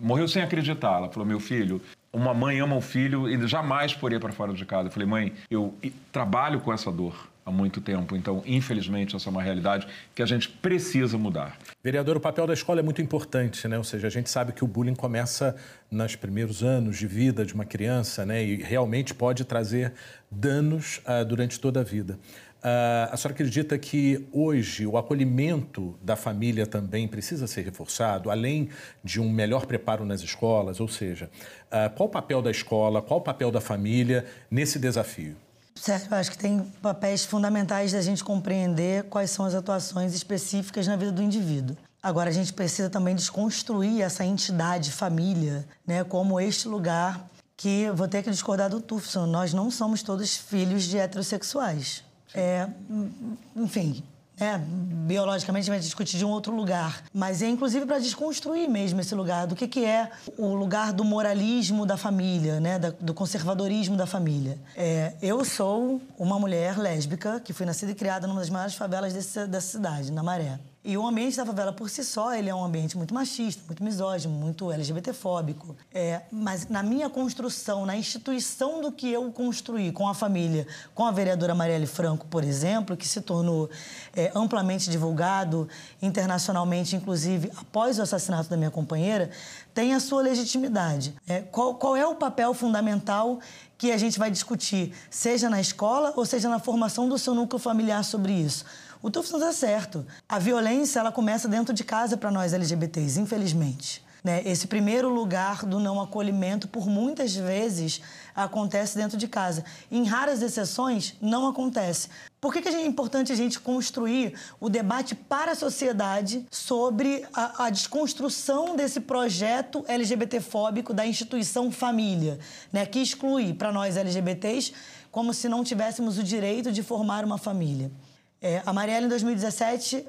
morreu 0.00 0.26
sem 0.26 0.42
acreditar. 0.42 0.96
Ela 0.96 1.08
falou: 1.08 1.28
Meu 1.28 1.38
filho, 1.38 1.80
uma 2.12 2.34
mãe 2.34 2.58
ama 2.58 2.74
o 2.74 2.80
filho 2.80 3.28
e 3.28 3.46
jamais 3.46 3.94
por 3.94 4.12
ir 4.12 4.18
para 4.18 4.32
fora 4.32 4.52
de 4.52 4.66
casa. 4.66 4.88
Eu 4.88 4.92
falei: 4.92 5.06
Mãe, 5.06 5.32
eu 5.48 5.72
trabalho 6.10 6.58
com 6.58 6.72
essa 6.72 6.90
dor 6.90 7.31
há 7.44 7.50
muito 7.50 7.80
tempo. 7.80 8.16
Então, 8.16 8.42
infelizmente, 8.46 9.16
essa 9.16 9.28
é 9.28 9.30
uma 9.30 9.42
realidade 9.42 9.86
que 10.14 10.22
a 10.22 10.26
gente 10.26 10.48
precisa 10.48 11.18
mudar. 11.18 11.58
Vereador, 11.82 12.16
o 12.16 12.20
papel 12.20 12.46
da 12.46 12.54
escola 12.54 12.80
é 12.80 12.82
muito 12.82 13.02
importante, 13.02 13.66
né? 13.68 13.76
Ou 13.76 13.84
seja, 13.84 14.06
a 14.06 14.10
gente 14.10 14.30
sabe 14.30 14.52
que 14.52 14.64
o 14.64 14.66
bullying 14.66 14.94
começa 14.94 15.56
nos 15.90 16.16
primeiros 16.16 16.62
anos 16.62 16.98
de 16.98 17.06
vida 17.06 17.44
de 17.44 17.54
uma 17.54 17.64
criança, 17.64 18.24
né? 18.24 18.44
E 18.44 18.56
realmente 18.56 19.14
pode 19.14 19.44
trazer 19.44 19.92
danos 20.30 20.98
uh, 20.98 21.24
durante 21.24 21.58
toda 21.58 21.80
a 21.80 21.84
vida. 21.84 22.18
Uh, 22.62 23.10
a 23.10 23.16
senhora 23.16 23.34
acredita 23.34 23.76
que 23.76 24.24
hoje 24.30 24.86
o 24.86 24.96
acolhimento 24.96 25.98
da 26.00 26.14
família 26.14 26.64
também 26.64 27.08
precisa 27.08 27.48
ser 27.48 27.62
reforçado, 27.62 28.30
além 28.30 28.68
de 29.02 29.20
um 29.20 29.28
melhor 29.28 29.66
preparo 29.66 30.04
nas 30.04 30.20
escolas? 30.20 30.78
Ou 30.78 30.86
seja, 30.86 31.28
uh, 31.66 31.92
qual 31.96 32.08
o 32.08 32.12
papel 32.12 32.40
da 32.40 32.52
escola, 32.52 33.02
qual 33.02 33.18
o 33.18 33.22
papel 33.22 33.50
da 33.50 33.60
família 33.60 34.24
nesse 34.48 34.78
desafio? 34.78 35.34
Certo, 35.74 36.12
eu 36.12 36.16
acho 36.16 36.30
que 36.30 36.38
tem 36.38 36.60
papéis 36.80 37.24
fundamentais 37.24 37.92
da 37.92 38.00
gente 38.00 38.22
compreender 38.22 39.04
quais 39.04 39.30
são 39.30 39.44
as 39.44 39.54
atuações 39.54 40.14
específicas 40.14 40.86
na 40.86 40.96
vida 40.96 41.12
do 41.12 41.22
indivíduo. 41.22 41.76
Agora, 42.02 42.30
a 42.30 42.32
gente 42.32 42.52
precisa 42.52 42.90
também 42.90 43.14
desconstruir 43.14 44.02
essa 44.02 44.24
entidade 44.24 44.90
família, 44.90 45.66
né, 45.86 46.02
como 46.04 46.40
este 46.40 46.68
lugar 46.68 47.28
que 47.56 47.90
vou 47.92 48.08
ter 48.08 48.22
que 48.22 48.30
discordar 48.30 48.68
do 48.68 48.80
Tufson. 48.80 49.26
Nós 49.26 49.54
não 49.54 49.70
somos 49.70 50.02
todos 50.02 50.36
filhos 50.36 50.82
de 50.82 50.98
heterossexuais. 50.98 52.02
É, 52.34 52.66
enfim, 53.54 54.02
é, 54.42 54.58
biologicamente 54.58 55.70
vai 55.70 55.78
discutir 55.78 56.18
de 56.18 56.24
um 56.24 56.30
outro 56.30 56.52
lugar, 56.54 57.04
mas 57.14 57.42
é 57.42 57.48
inclusive 57.48 57.86
para 57.86 58.00
desconstruir 58.00 58.68
mesmo 58.68 59.00
esse 59.00 59.14
lugar, 59.14 59.46
do 59.46 59.54
que, 59.54 59.68
que 59.68 59.84
é 59.84 60.10
o 60.36 60.54
lugar 60.54 60.92
do 60.92 61.04
moralismo 61.04 61.86
da 61.86 61.96
família, 61.96 62.58
né, 62.58 62.78
da, 62.78 62.90
do 62.90 63.14
conservadorismo 63.14 63.96
da 63.96 64.06
família. 64.06 64.58
É, 64.76 65.14
eu 65.22 65.44
sou 65.44 66.00
uma 66.18 66.38
mulher 66.40 66.76
lésbica 66.76 67.38
que 67.38 67.52
fui 67.52 67.64
nascida 67.64 67.92
e 67.92 67.94
criada 67.94 68.26
numa 68.26 68.40
das 68.40 68.50
maiores 68.50 68.74
favelas 68.74 69.12
desse, 69.12 69.46
dessa 69.46 69.68
cidade, 69.68 70.10
na 70.10 70.22
Maré. 70.22 70.58
E 70.84 70.96
o 70.96 71.06
ambiente 71.06 71.36
da 71.36 71.46
favela 71.46 71.72
por 71.72 71.88
si 71.88 72.02
só, 72.02 72.34
ele 72.34 72.48
é 72.48 72.54
um 72.54 72.64
ambiente 72.64 72.96
muito 72.96 73.14
machista, 73.14 73.62
muito 73.68 73.84
misógino, 73.84 74.34
muito 74.34 74.72
LGBTfóbico. 74.72 75.76
É, 75.94 76.22
mas 76.32 76.68
na 76.68 76.82
minha 76.82 77.08
construção, 77.08 77.86
na 77.86 77.96
instituição 77.96 78.80
do 78.80 78.90
que 78.90 79.08
eu 79.08 79.30
construí 79.30 79.92
com 79.92 80.08
a 80.08 80.14
família, 80.14 80.66
com 80.92 81.04
a 81.04 81.12
vereadora 81.12 81.54
Marielle 81.54 81.86
Franco, 81.86 82.26
por 82.26 82.42
exemplo, 82.42 82.96
que 82.96 83.06
se 83.06 83.20
tornou 83.20 83.70
é, 84.16 84.32
amplamente 84.34 84.90
divulgado 84.90 85.68
internacionalmente, 86.02 86.96
inclusive 86.96 87.52
após 87.56 88.00
o 88.00 88.02
assassinato 88.02 88.50
da 88.50 88.56
minha 88.56 88.70
companheira, 88.70 89.30
tem 89.72 89.94
a 89.94 90.00
sua 90.00 90.20
legitimidade. 90.20 91.14
É, 91.28 91.42
qual, 91.42 91.76
qual 91.76 91.94
é 91.94 92.04
o 92.04 92.16
papel 92.16 92.52
fundamental 92.54 93.38
que 93.78 93.92
a 93.92 93.98
gente 93.98 94.18
vai 94.18 94.32
discutir, 94.32 94.92
seja 95.08 95.48
na 95.48 95.60
escola 95.60 96.12
ou 96.16 96.26
seja 96.26 96.48
na 96.48 96.58
formação 96.58 97.08
do 97.08 97.16
seu 97.18 97.34
núcleo 97.34 97.60
familiar 97.60 98.02
sobre 98.02 98.32
isso? 98.32 98.64
O 99.02 99.10
Tufson 99.10 99.38
está 99.38 99.52
certo. 99.52 100.06
A 100.28 100.38
violência 100.38 101.00
ela 101.00 101.10
começa 101.10 101.48
dentro 101.48 101.74
de 101.74 101.82
casa 101.82 102.16
para 102.16 102.30
nós 102.30 102.52
LGBTs, 102.52 103.18
infelizmente. 103.18 104.00
Né? 104.22 104.40
Esse 104.44 104.68
primeiro 104.68 105.08
lugar 105.08 105.66
do 105.66 105.80
não 105.80 106.00
acolhimento, 106.00 106.68
por 106.68 106.86
muitas 106.86 107.34
vezes, 107.34 108.00
acontece 108.32 108.96
dentro 108.96 109.18
de 109.18 109.26
casa. 109.26 109.64
Em 109.90 110.04
raras 110.04 110.40
exceções, 110.40 111.16
não 111.20 111.48
acontece. 111.48 112.08
Por 112.40 112.52
que, 112.52 112.62
que 112.62 112.68
é 112.68 112.86
importante 112.86 113.32
a 113.32 113.34
gente 113.34 113.58
construir 113.58 114.34
o 114.60 114.68
debate 114.68 115.16
para 115.16 115.50
a 115.50 115.56
sociedade 115.56 116.46
sobre 116.48 117.26
a, 117.34 117.64
a 117.64 117.70
desconstrução 117.70 118.76
desse 118.76 119.00
projeto 119.00 119.84
LGBTfóbico 119.88 120.94
da 120.94 121.04
instituição 121.04 121.72
família, 121.72 122.38
né? 122.72 122.86
que 122.86 123.00
exclui 123.00 123.52
para 123.52 123.72
nós 123.72 123.96
LGBTs 123.96 124.72
como 125.10 125.34
se 125.34 125.48
não 125.48 125.64
tivéssemos 125.64 126.18
o 126.18 126.22
direito 126.22 126.70
de 126.70 126.84
formar 126.84 127.24
uma 127.24 127.36
família. 127.36 127.90
É, 128.42 128.60
a 128.66 128.72
Marielle, 128.72 129.06
em 129.06 129.08
2017, 129.08 130.04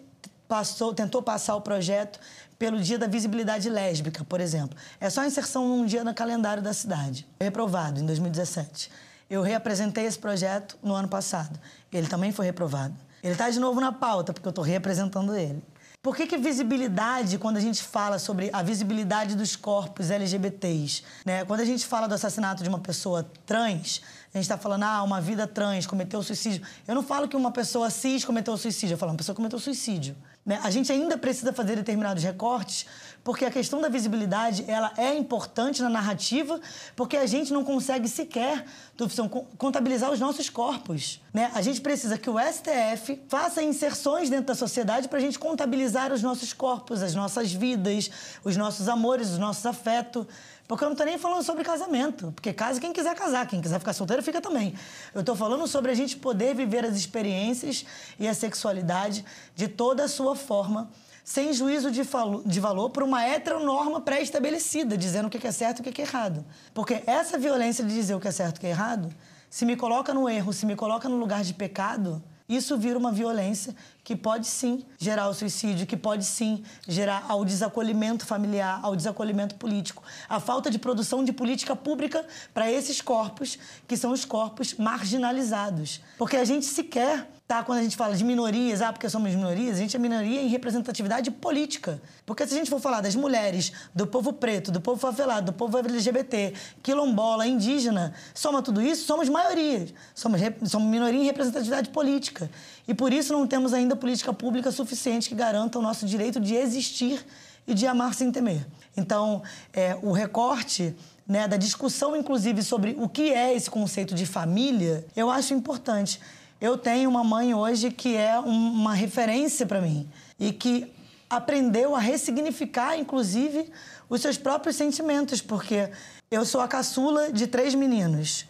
passou, 0.48 0.92
tentou 0.94 1.22
passar 1.22 1.56
o 1.56 1.62
projeto 1.62 2.20
pelo 2.58 2.82
Dia 2.82 2.98
da 2.98 3.06
Visibilidade 3.06 3.70
Lésbica, 3.70 4.24
por 4.24 4.42
exemplo. 4.42 4.76
É 5.00 5.10
só 5.10 5.24
inserção 5.24 5.68
num 5.68 5.86
dia 5.86 6.04
no 6.04 6.14
calendário 6.14 6.64
da 6.64 6.74
cidade. 6.74 7.28
Reprovado 7.40 8.00
em 8.00 8.06
2017. 8.06 8.90
Eu 9.30 9.42
reapresentei 9.44 10.06
esse 10.06 10.18
projeto 10.18 10.78
no 10.82 10.94
ano 10.96 11.08
passado. 11.08 11.60
Ele 11.92 12.08
também 12.08 12.32
foi 12.32 12.46
reprovado. 12.46 12.96
Ele 13.22 13.34
está 13.34 13.50
de 13.50 13.60
novo 13.60 13.80
na 13.80 13.92
pauta, 13.92 14.34
porque 14.34 14.48
eu 14.48 14.52
estou 14.52 14.64
reapresentando 14.64 15.36
ele. 15.36 15.64
Por 16.04 16.18
que, 16.18 16.28
que 16.28 16.36
visibilidade, 16.36 17.38
quando 17.38 17.56
a 17.56 17.62
gente 17.62 17.82
fala 17.82 18.20
sobre 18.20 18.50
a 18.52 18.62
visibilidade 18.62 19.38
dos 19.38 19.56
corpos 19.56 20.12
LGBTs, 20.12 21.02
né? 21.26 21.46
quando 21.46 21.62
a 21.62 21.66
gente 21.66 21.86
fala 21.86 22.10
do 22.10 22.14
assassinato 22.14 22.62
de 22.62 22.68
uma 22.68 22.80
pessoa 22.80 23.26
trans, 23.46 24.02
a 24.34 24.38
gente 24.38 24.44
está 24.44 24.58
falando, 24.58 24.84
ah, 24.84 25.02
uma 25.02 25.22
vida 25.22 25.48
trans 25.48 25.88
cometeu 25.88 26.22
suicídio. 26.22 26.62
Eu 26.86 26.94
não 26.94 27.04
falo 27.04 27.26
que 27.26 27.38
uma 27.38 27.52
pessoa 27.52 27.90
cis 27.90 28.26
cometeu 28.26 28.58
suicídio, 28.58 28.96
eu 28.96 28.98
falo, 28.98 29.14
uma 29.14 29.18
pessoa 29.18 29.34
cometeu 29.34 29.58
suicídio. 29.58 30.14
Né? 30.46 30.60
A 30.64 30.70
gente 30.70 30.92
ainda 30.92 31.18
precisa 31.18 31.54
fazer 31.54 31.78
determinados 31.78 32.22
recortes, 32.24 32.86
porque 33.24 33.46
a 33.46 33.52
questão 33.52 33.80
da 33.80 33.88
visibilidade 33.88 34.66
ela 34.68 34.92
é 34.98 35.16
importante 35.16 35.82
na 35.82 35.90
narrativa, 35.90 36.60
porque 36.96 37.16
a 37.16 37.26
gente 37.26 37.54
não 37.54 37.64
consegue 37.64 38.10
sequer, 38.10 38.66
Tufson, 38.98 39.30
contabilizar 39.30 40.12
os 40.12 40.20
nossos 40.20 40.50
corpos. 40.50 41.22
Né? 41.34 41.50
A 41.54 41.62
gente 41.62 41.80
precisa 41.80 42.18
que 42.18 42.30
o 42.30 42.36
STF 42.38 43.22
faça 43.30 43.64
inserções 43.64 44.30
dentro 44.30 44.48
da 44.48 44.56
sociedade 44.56 45.08
para 45.08 45.18
a 45.20 45.22
gente 45.22 45.40
contabilizar 45.40 46.12
os 46.12 46.22
nossos 46.22 46.52
corpos, 46.52 47.02
as 47.02 47.16
nossas 47.16 47.54
vidas, 47.54 48.12
os 48.44 48.58
nossos 48.58 48.90
amores, 48.90 49.30
os 49.30 49.38
nossos 49.38 49.66
afetos. 49.66 50.28
Porque 50.68 50.84
eu 50.84 50.88
não 50.88 50.94
estou 50.94 51.06
nem 51.06 51.18
falando 51.18 51.44
sobre 51.44 51.64
casamento, 51.64 52.32
porque 52.32 52.54
casa 52.54 52.80
quem 52.80 52.94
quiser 52.94 53.14
casar, 53.16 53.46
quem 53.48 53.62
quiser 53.62 53.80
ficar 53.80 53.92
solteiro 53.92 54.24
fica 54.24 54.40
também. 54.40 54.74
Eu 55.14 55.20
estou 55.20 55.36
falando 55.36 55.68
sobre 55.68 55.92
a 55.92 55.94
gente 55.94 56.16
poder 56.16 56.56
viver 56.56 56.86
as 56.86 56.96
experiências 56.96 57.86
e 58.18 58.28
a 58.28 58.34
sexualidade 58.34 59.26
de 59.56 59.68
toda 59.68 60.06
a 60.06 60.08
sua 60.08 60.36
forma, 60.36 60.90
sem 61.24 61.52
juízo 61.54 61.92
de, 61.92 62.02
de 62.46 62.60
valor 62.60 62.90
por 62.92 63.04
uma 63.04 63.26
heteronorma 63.26 64.00
pré-estabelecida, 64.00 64.98
dizendo 64.98 65.28
o 65.28 65.30
que 65.30 65.46
é 65.46 65.52
certo 65.52 65.80
e 65.80 65.82
o 65.82 65.94
que 65.94 66.02
é 66.02 66.06
errado. 66.06 66.46
Porque 66.74 67.04
essa 67.06 67.38
violência 67.38 67.84
de 67.84 67.94
dizer 67.94 68.16
o 68.16 68.20
que 68.20 68.28
é 68.30 68.32
certo 68.32 68.56
e 68.56 68.60
o 68.60 68.62
que 68.62 68.68
é 68.68 68.72
errado, 68.72 69.14
se 69.50 69.66
me 69.66 69.76
coloca 69.76 70.14
no 70.14 70.30
erro, 70.30 70.54
se 70.54 70.66
me 70.66 70.76
coloca 70.76 71.10
no 71.10 71.18
lugar 71.18 71.44
de 71.44 71.54
pecado, 71.54 72.24
isso 72.56 72.78
vira 72.78 72.98
uma 72.98 73.12
violência 73.12 73.76
que 74.04 74.16
pode 74.16 74.48
sim 74.48 74.84
gerar 75.00 75.30
o 75.30 75.34
suicídio, 75.34 75.88
que 75.88 75.96
pode 75.96 76.26
sim 76.26 76.64
gerar 76.88 77.26
ao 77.30 77.46
desacolhimento 77.46 78.26
familiar, 78.26 78.80
ao 78.84 78.96
desacolhimento 78.96 79.56
político, 79.56 80.04
a 80.28 80.40
falta 80.40 80.70
de 80.70 80.78
produção 80.78 81.24
de 81.24 81.32
política 81.32 81.76
pública 81.76 82.26
para 82.54 82.70
esses 82.70 83.00
corpos, 83.02 83.58
que 83.88 83.96
são 83.96 84.12
os 84.12 84.26
corpos 84.26 84.74
marginalizados. 84.74 86.02
Porque 86.18 86.36
a 86.36 86.44
gente 86.44 86.66
sequer 86.66 87.30
tá 87.58 87.64
quando 87.64 87.80
a 87.80 87.84
gente 87.84 87.96
fala 87.96 88.16
de 88.16 88.24
minorias, 88.24 88.82
ah, 88.82 88.92
porque 88.92 89.10
somos 89.10 89.34
minorias, 89.34 89.76
a 89.76 89.80
gente 89.80 89.96
é 89.96 90.00
minoria 90.00 90.42
em 90.42 90.48
representatividade 90.48 91.30
política. 91.30 92.02
Porque 92.26 92.46
se 92.48 92.54
a 92.54 92.58
gente 92.58 92.70
for 92.70 92.80
falar 92.80 93.02
das 93.02 93.16
mulheres, 93.16 93.72
do 93.94 94.08
povo 94.08 94.34
preto, 94.34 94.72
do 94.72 94.82
povo 94.82 95.00
favelado, 95.00 95.52
do 95.52 95.54
povo 95.54 95.78
LGBT, 95.78 96.54
quilombola, 96.82 97.46
indígena, 97.46 98.14
soma 98.34 98.62
tudo 98.62 98.82
isso, 98.82 99.06
somos 99.06 99.30
maiorias. 99.30 99.94
Somos, 100.16 100.42
somos 100.66 100.90
minoria 100.90 101.20
em 101.20 101.26
representatividade 101.26 101.90
política. 101.90 102.50
E 102.88 102.94
por 102.94 103.14
isso 103.14 103.34
não 103.34 103.46
temos 103.46 103.74
ainda 103.74 103.96
política 103.96 104.34
pública 104.34 104.72
suficiente 104.72 105.30
que 105.30 105.36
garanta 105.36 105.78
o 105.78 105.82
nosso 105.82 106.06
direito 106.06 106.40
de 106.40 106.56
existir 106.56 107.26
e 107.68 107.74
de 107.74 107.86
amar 107.86 108.14
sem 108.14 108.32
temer. 108.32 108.66
Então, 108.96 109.42
é, 109.72 109.98
o 110.02 110.12
recorte 110.12 110.96
né, 111.28 111.48
da 111.48 111.58
discussão, 111.58 112.16
inclusive, 112.16 112.62
sobre 112.62 112.96
o 113.00 113.08
que 113.08 113.34
é 113.34 113.54
esse 113.54 113.70
conceito 113.70 114.14
de 114.14 114.26
família, 114.26 115.06
eu 115.16 115.30
acho 115.30 115.54
importante. 115.54 116.20
Eu 116.64 116.78
tenho 116.78 117.10
uma 117.10 117.26
mãe 117.26 117.54
hoje 117.54 117.92
que 117.92 118.16
é 118.16 118.40
uma 118.40 118.94
referência 118.94 119.66
para 119.66 119.82
mim 119.82 120.10
e 120.40 120.54
que 120.54 120.90
aprendeu 121.30 121.94
a 121.94 122.00
ressignificar, 122.00 122.98
inclusive, 122.98 123.70
os 124.08 124.22
seus 124.22 124.38
próprios 124.38 124.78
sentimentos, 124.78 125.42
porque 125.42 125.90
eu 126.32 126.46
sou 126.46 126.62
a 126.62 126.68
caçula 126.70 127.34
de 127.34 127.48
três 127.48 127.76
meninos. 127.76 128.46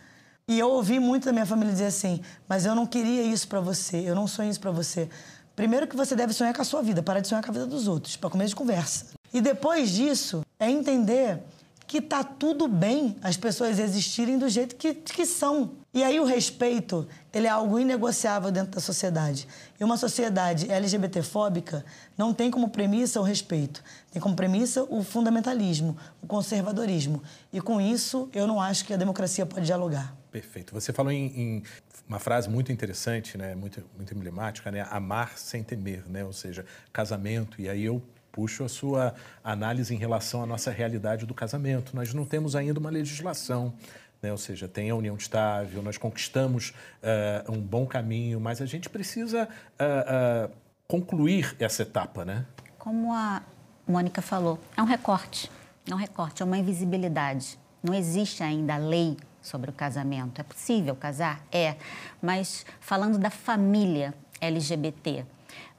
E 0.48 0.60
eu 0.60 0.70
ouvi 0.70 1.00
muito 1.00 1.26
da 1.26 1.32
minha 1.32 1.48
família 1.48 1.74
dizer 1.74 1.88
assim: 1.88 2.22
mas 2.48 2.68
eu 2.68 2.76
não 2.76 2.86
queria 2.86 3.24
isso 3.24 3.48
para 3.48 3.60
você, 3.60 4.08
eu 4.08 4.14
não 4.14 4.28
sonho 4.28 4.52
isso 4.52 4.60
para 4.60 4.70
você. 4.70 5.10
Primeiro 5.56 5.88
que 5.88 5.96
você 5.96 6.16
deve 6.16 6.34
sonhar 6.34 6.54
com 6.54 6.62
a 6.62 6.66
sua 6.66 6.84
vida, 6.84 7.02
parar 7.02 7.20
de 7.20 7.28
sonhar 7.28 7.44
com 7.44 7.50
a 7.50 7.54
vida 7.54 7.66
dos 7.66 7.88
outros, 7.88 8.16
para 8.16 8.30
começo 8.30 8.50
de 8.50 8.56
conversa. 8.56 9.08
E 9.34 9.42
depois 9.42 9.90
disso, 9.90 10.46
é 10.60 10.70
entender 10.70 11.42
que 11.94 12.02
tá 12.02 12.24
tudo 12.24 12.68
bem 12.68 13.16
as 13.22 13.38
pessoas 13.38 13.78
existirem 13.78 14.40
do 14.40 14.50
jeito 14.50 14.76
que, 14.76 14.96
que 14.96 15.28
são. 15.28 15.74
E 15.94 16.04
aí 16.04 16.20
o 16.20 16.26
respeito, 16.26 17.08
ele 17.32 17.46
é 17.46 17.52
algo 17.52 17.80
inegociável 17.80 18.50
dentro 18.50 18.72
da 18.72 18.82
sociedade. 18.82 19.48
E 19.80 19.84
uma 19.84 19.96
sociedade 19.96 20.72
LGBTfóbica 20.72 21.86
não 22.18 22.34
tem 22.34 22.50
como 22.50 22.70
premissa 22.70 23.20
o 23.20 23.24
respeito, 23.24 23.84
tem 24.12 24.20
como 24.20 24.36
premissa 24.36 24.82
o 24.90 25.04
fundamentalismo, 25.04 25.96
o 26.20 26.26
conservadorismo. 26.26 27.22
E 27.52 27.62
com 27.62 27.80
isso, 27.80 28.28
eu 28.34 28.48
não 28.48 28.60
acho 28.60 28.86
que 28.86 28.94
a 28.96 28.98
democracia 28.98 29.46
pode 29.46 29.68
dialogar. 29.68 30.18
Perfeito. 30.32 30.74
Você 30.74 30.92
falou 30.92 31.12
em, 31.12 31.28
em 31.28 31.64
uma 32.10 32.18
frase 32.18 32.50
muito 32.50 32.72
interessante, 32.72 33.38
né, 33.38 33.54
muito, 33.54 33.84
muito 33.96 34.16
emblemática, 34.16 34.72
né, 34.72 34.84
amar 34.90 35.38
sem 35.38 35.62
temer, 35.62 36.10
né, 36.10 36.26
ou 36.26 36.34
seja, 36.34 36.66
casamento. 36.92 37.62
E 37.62 37.70
aí 37.70 37.84
eu 37.84 38.02
puxo 38.34 38.66
a 38.66 38.70
sua 38.70 39.14
análise 39.44 39.94
em 39.94 39.98
relação 39.98 40.42
à 40.44 40.46
nossa 40.46 40.72
realidade 40.72 41.26
do 41.26 41.34
casamento. 41.34 41.96
Nós 41.96 42.14
não 42.14 42.26
temos 42.26 42.56
ainda 42.56 42.80
uma 42.80 42.90
legislação, 42.90 43.74
né? 44.22 44.32
ou 44.32 44.38
seja, 44.38 44.68
tem 44.68 44.90
a 44.90 44.96
união 44.96 45.16
estável, 45.16 45.82
nós 45.84 45.98
conquistamos 45.98 46.74
uh, 47.02 47.52
um 47.52 47.62
bom 47.62 47.86
caminho, 47.86 48.40
mas 48.42 48.60
a 48.60 48.66
gente 48.66 48.90
precisa 48.90 49.48
uh, 49.48 50.50
uh, 50.50 50.52
concluir 50.88 51.56
essa 51.60 51.84
etapa, 51.84 52.26
né? 52.26 52.46
Como 52.80 53.14
a 53.14 53.44
Mônica 53.88 54.22
falou, 54.22 54.60
é 54.76 54.82
um 54.82 54.86
recorte, 54.86 55.50
é 55.90 55.94
um 55.94 55.98
recorte, 55.98 56.42
é 56.42 56.46
uma 56.46 56.58
invisibilidade. 56.58 57.60
Não 57.84 57.94
existe 57.94 58.42
ainda 58.42 58.78
lei 58.78 59.16
sobre 59.42 59.70
o 59.70 59.74
casamento. 59.74 60.42
É 60.42 60.44
possível 60.44 60.96
casar? 60.96 61.46
É. 61.52 61.76
Mas 62.22 62.66
falando 62.80 63.20
da 63.20 63.30
família 63.30 64.14
LGBT, 64.42 65.26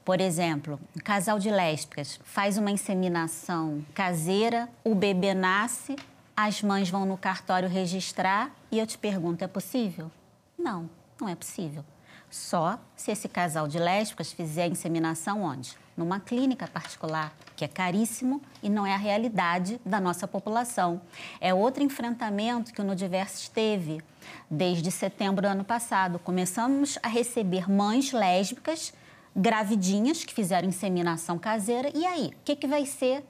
por 0.05 0.21
exemplo, 0.21 0.79
um 0.95 0.99
casal 0.99 1.39
de 1.39 1.49
lésbicas 1.49 2.19
faz 2.23 2.59
uma 2.59 2.69
inseminação 2.69 3.83
caseira, 3.91 4.69
o 4.83 4.93
bebê 4.93 5.33
nasce, 5.33 5.95
as 6.37 6.61
mães 6.61 6.91
vão 6.91 7.07
no 7.07 7.17
cartório 7.17 7.67
registrar 7.67 8.51
e 8.71 8.77
eu 8.77 8.85
te 8.85 8.99
pergunto: 8.99 9.43
é 9.43 9.47
possível? 9.47 10.11
Não, 10.55 10.87
não 11.19 11.27
é 11.27 11.33
possível. 11.33 11.83
Só 12.29 12.79
se 12.95 13.11
esse 13.11 13.27
casal 13.27 13.67
de 13.67 13.79
lésbicas 13.79 14.31
fizer 14.31 14.63
a 14.63 14.67
inseminação 14.67 15.41
onde? 15.41 15.75
Numa 15.97 16.19
clínica 16.19 16.67
particular, 16.67 17.33
que 17.55 17.65
é 17.65 17.67
caríssimo 17.67 18.41
e 18.61 18.69
não 18.69 18.85
é 18.85 18.93
a 18.93 18.97
realidade 18.97 19.81
da 19.83 19.99
nossa 19.99 20.27
população. 20.27 21.01
É 21.41 21.51
outro 21.51 21.81
enfrentamento 21.81 22.73
que 22.73 22.81
o 22.81 22.83
Nudiverso 22.83 23.49
teve 23.49 24.01
desde 24.51 24.91
setembro 24.91 25.41
do 25.41 25.47
ano 25.47 25.63
passado. 25.63 26.19
Começamos 26.19 26.99
a 27.01 27.07
receber 27.07 27.71
mães 27.71 28.11
lésbicas 28.11 28.93
gravidinhas 29.35 30.23
que 30.23 30.33
fizeram 30.33 30.69
inseminação 30.69 31.37
caseira. 31.37 31.91
E 31.93 32.05
aí, 32.05 32.27
o 32.27 32.43
que, 32.43 32.55
que 32.55 32.67
vai 32.67 32.85
ser 32.85 33.23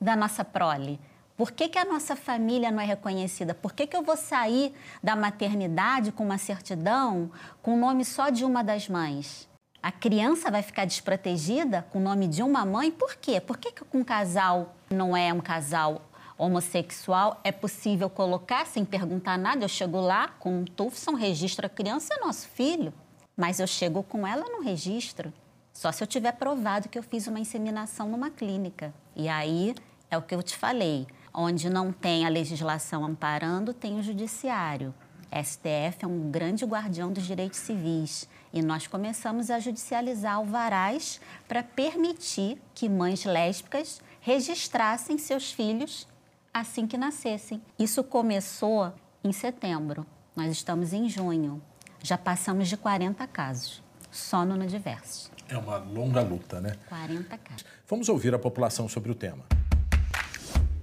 da 0.00 0.14
nossa 0.14 0.44
prole? 0.44 1.00
Por 1.36 1.50
que, 1.52 1.68
que 1.68 1.78
a 1.78 1.84
nossa 1.84 2.14
família 2.14 2.70
não 2.70 2.80
é 2.80 2.84
reconhecida? 2.84 3.54
Por 3.54 3.72
que, 3.72 3.86
que 3.86 3.96
eu 3.96 4.02
vou 4.02 4.16
sair 4.16 4.74
da 5.02 5.16
maternidade 5.16 6.12
com 6.12 6.22
uma 6.22 6.36
certidão 6.36 7.30
com 7.62 7.74
o 7.74 7.78
nome 7.78 8.04
só 8.04 8.28
de 8.28 8.44
uma 8.44 8.62
das 8.62 8.88
mães? 8.88 9.48
A 9.82 9.90
criança 9.90 10.50
vai 10.50 10.62
ficar 10.62 10.84
desprotegida 10.84 11.86
com 11.90 11.98
o 11.98 12.02
nome 12.02 12.28
de 12.28 12.42
uma 12.42 12.66
mãe? 12.66 12.90
Por 12.90 13.16
quê? 13.16 13.40
Por 13.40 13.56
que, 13.56 13.72
que 13.72 13.82
um 13.94 14.04
casal 14.04 14.76
não 14.90 15.16
é 15.16 15.32
um 15.32 15.40
casal 15.40 16.02
homossexual 16.36 17.40
é 17.42 17.50
possível 17.50 18.10
colocar 18.10 18.66
sem 18.66 18.84
perguntar 18.84 19.38
nada? 19.38 19.64
Eu 19.64 19.68
chego 19.68 19.98
lá 19.98 20.28
com 20.28 20.60
um 20.60 20.64
Tufson, 20.64 21.14
registro 21.14 21.64
a 21.64 21.70
criança, 21.70 22.14
é 22.14 22.20
nosso 22.20 22.48
filho. 22.48 22.92
Mas 23.40 23.58
eu 23.58 23.66
chego 23.66 24.02
com 24.02 24.26
ela 24.26 24.44
no 24.50 24.62
registro. 24.62 25.32
Só 25.72 25.90
se 25.90 26.02
eu 26.02 26.06
tiver 26.06 26.32
provado 26.32 26.90
que 26.90 26.98
eu 26.98 27.02
fiz 27.02 27.26
uma 27.26 27.40
inseminação 27.40 28.06
numa 28.06 28.28
clínica. 28.28 28.92
E 29.16 29.30
aí 29.30 29.74
é 30.10 30.18
o 30.18 30.20
que 30.20 30.34
eu 30.34 30.42
te 30.42 30.54
falei. 30.54 31.06
Onde 31.32 31.70
não 31.70 31.90
tem 31.90 32.26
a 32.26 32.28
legislação 32.28 33.02
amparando, 33.02 33.72
tem 33.72 33.98
o 33.98 34.02
judiciário. 34.02 34.94
STF 35.32 36.04
é 36.04 36.06
um 36.06 36.30
grande 36.30 36.66
guardião 36.66 37.10
dos 37.10 37.24
direitos 37.24 37.60
civis 37.60 38.28
e 38.52 38.60
nós 38.60 38.86
começamos 38.86 39.50
a 39.50 39.58
judicializar 39.58 40.34
alvarás 40.34 41.18
para 41.48 41.62
permitir 41.62 42.60
que 42.74 42.90
mães 42.90 43.24
lésbicas 43.24 44.02
registrassem 44.20 45.16
seus 45.16 45.50
filhos 45.50 46.06
assim 46.52 46.86
que 46.86 46.98
nascessem. 46.98 47.62
Isso 47.78 48.04
começou 48.04 48.92
em 49.24 49.32
setembro. 49.32 50.04
Nós 50.36 50.52
estamos 50.52 50.92
em 50.92 51.08
junho. 51.08 51.62
Já 52.02 52.16
passamos 52.16 52.68
de 52.68 52.76
40 52.76 53.26
casos, 53.26 53.82
só 54.10 54.44
no 54.44 54.66
Diversos. 54.66 55.30
É 55.48 55.56
uma 55.56 55.78
longa 55.78 56.22
luta, 56.22 56.60
né? 56.60 56.76
40 56.88 57.38
casos. 57.38 57.64
Vamos 57.86 58.08
ouvir 58.08 58.34
a 58.34 58.38
população 58.38 58.88
sobre 58.88 59.10
o 59.10 59.14
tema. 59.14 59.44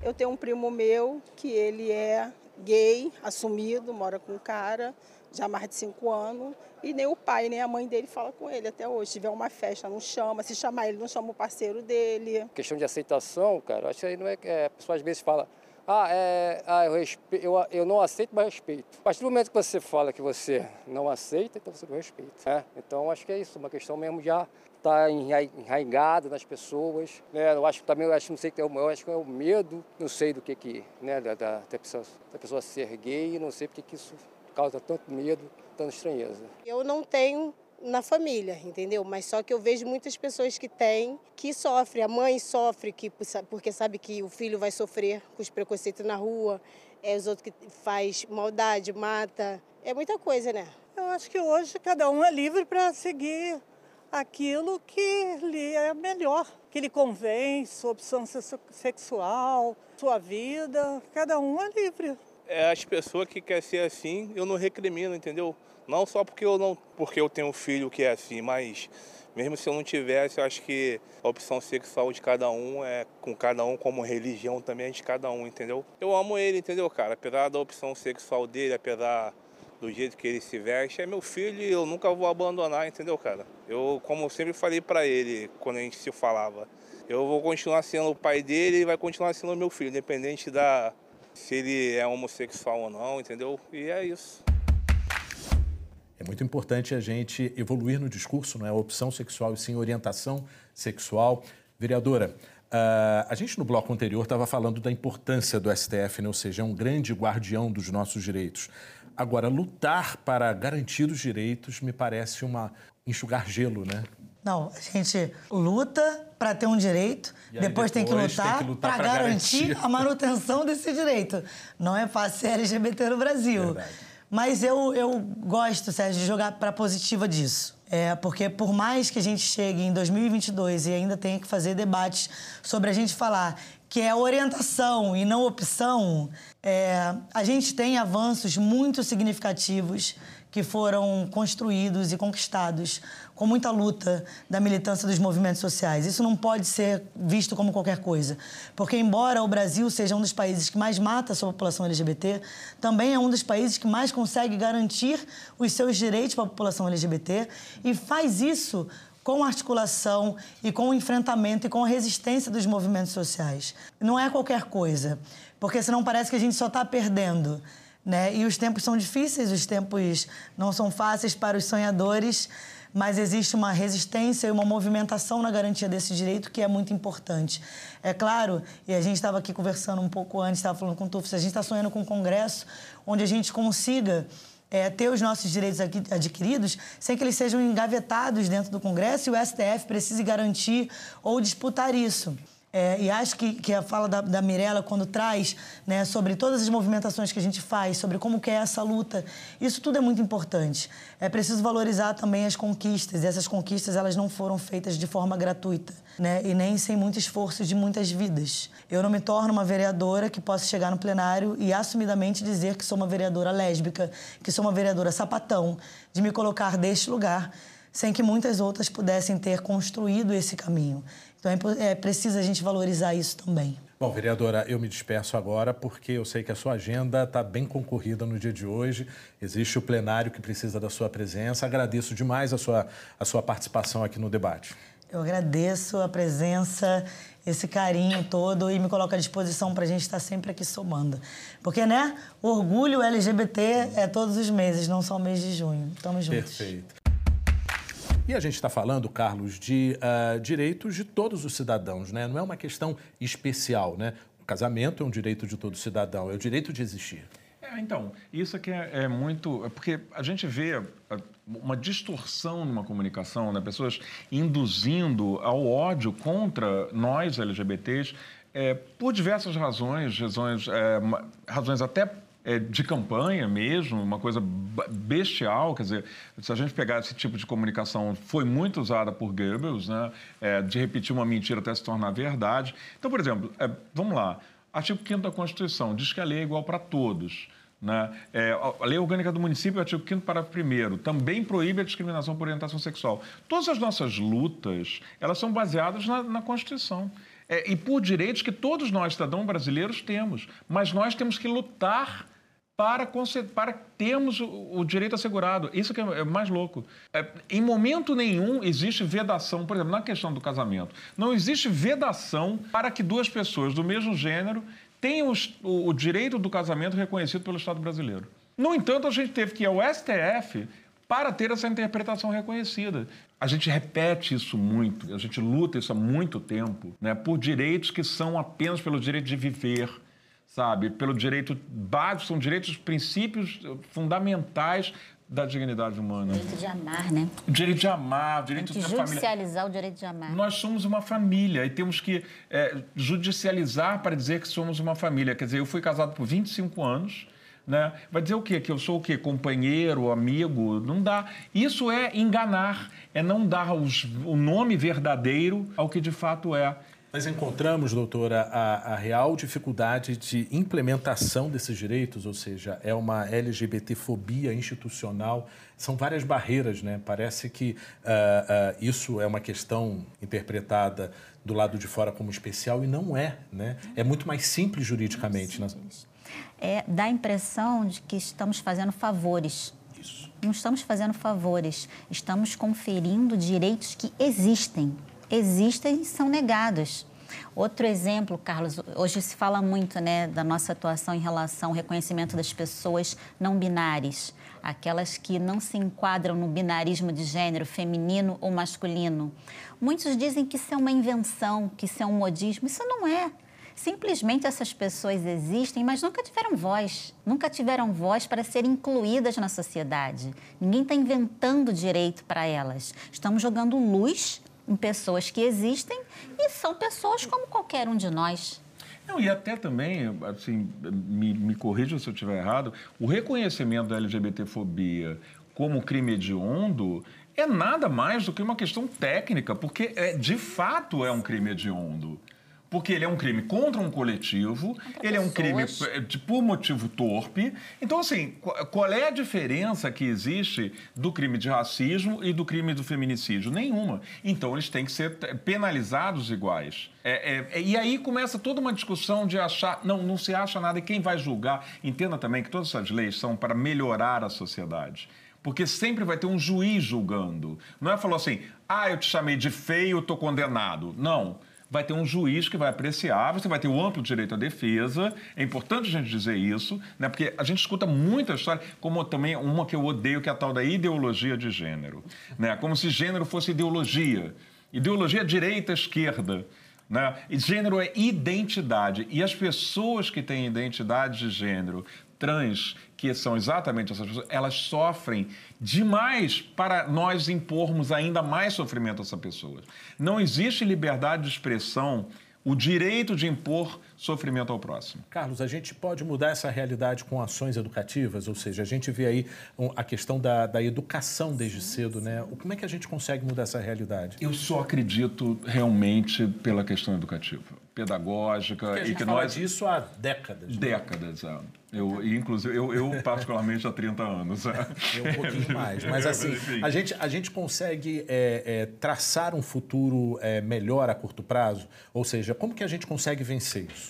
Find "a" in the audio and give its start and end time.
7.62-7.68, 14.66-14.70, 19.00-19.04, 42.04-42.08, 71.24-71.28, 85.78-85.82, 96.96-97.00, 103.30-103.34, 114.76-114.80, 119.86-119.90, 129.18-129.22, 132.90-132.94, 137.34-137.44, 151.34-151.36, 156.46-156.48, 166.38-166.40, 178.94-179.02, 181.36-181.38, 183.24-183.28, 193.74-193.82, 197.40-197.42, 222.38-222.42, 226.52-226.56, 232.54-232.60, 233.20-233.26, 235.98-236.08, 239.84-239.88, 248.34-248.42, 260.14-260.22, 276.50-276.56, 286.22-286.24, 288.52-288.86, 291.82-291.84, 319.08-319.12, 323.40-323.48, 325.16-325.18, 358.44-358.94, 358.94-358.96, 377.06-377.10, 439.08-439.10, 454.26-454.30, 465.88-465.92, 467.38-467.44, 470.32-470.36, 489.02-489.04, 495.42-495.48, 498.62-498.66, 499.76-499.84, 502.64-502.70, 508.80-508.84, 516.62-516.70, 517.00-517.08, 520.90-520.96, 522.64-522.68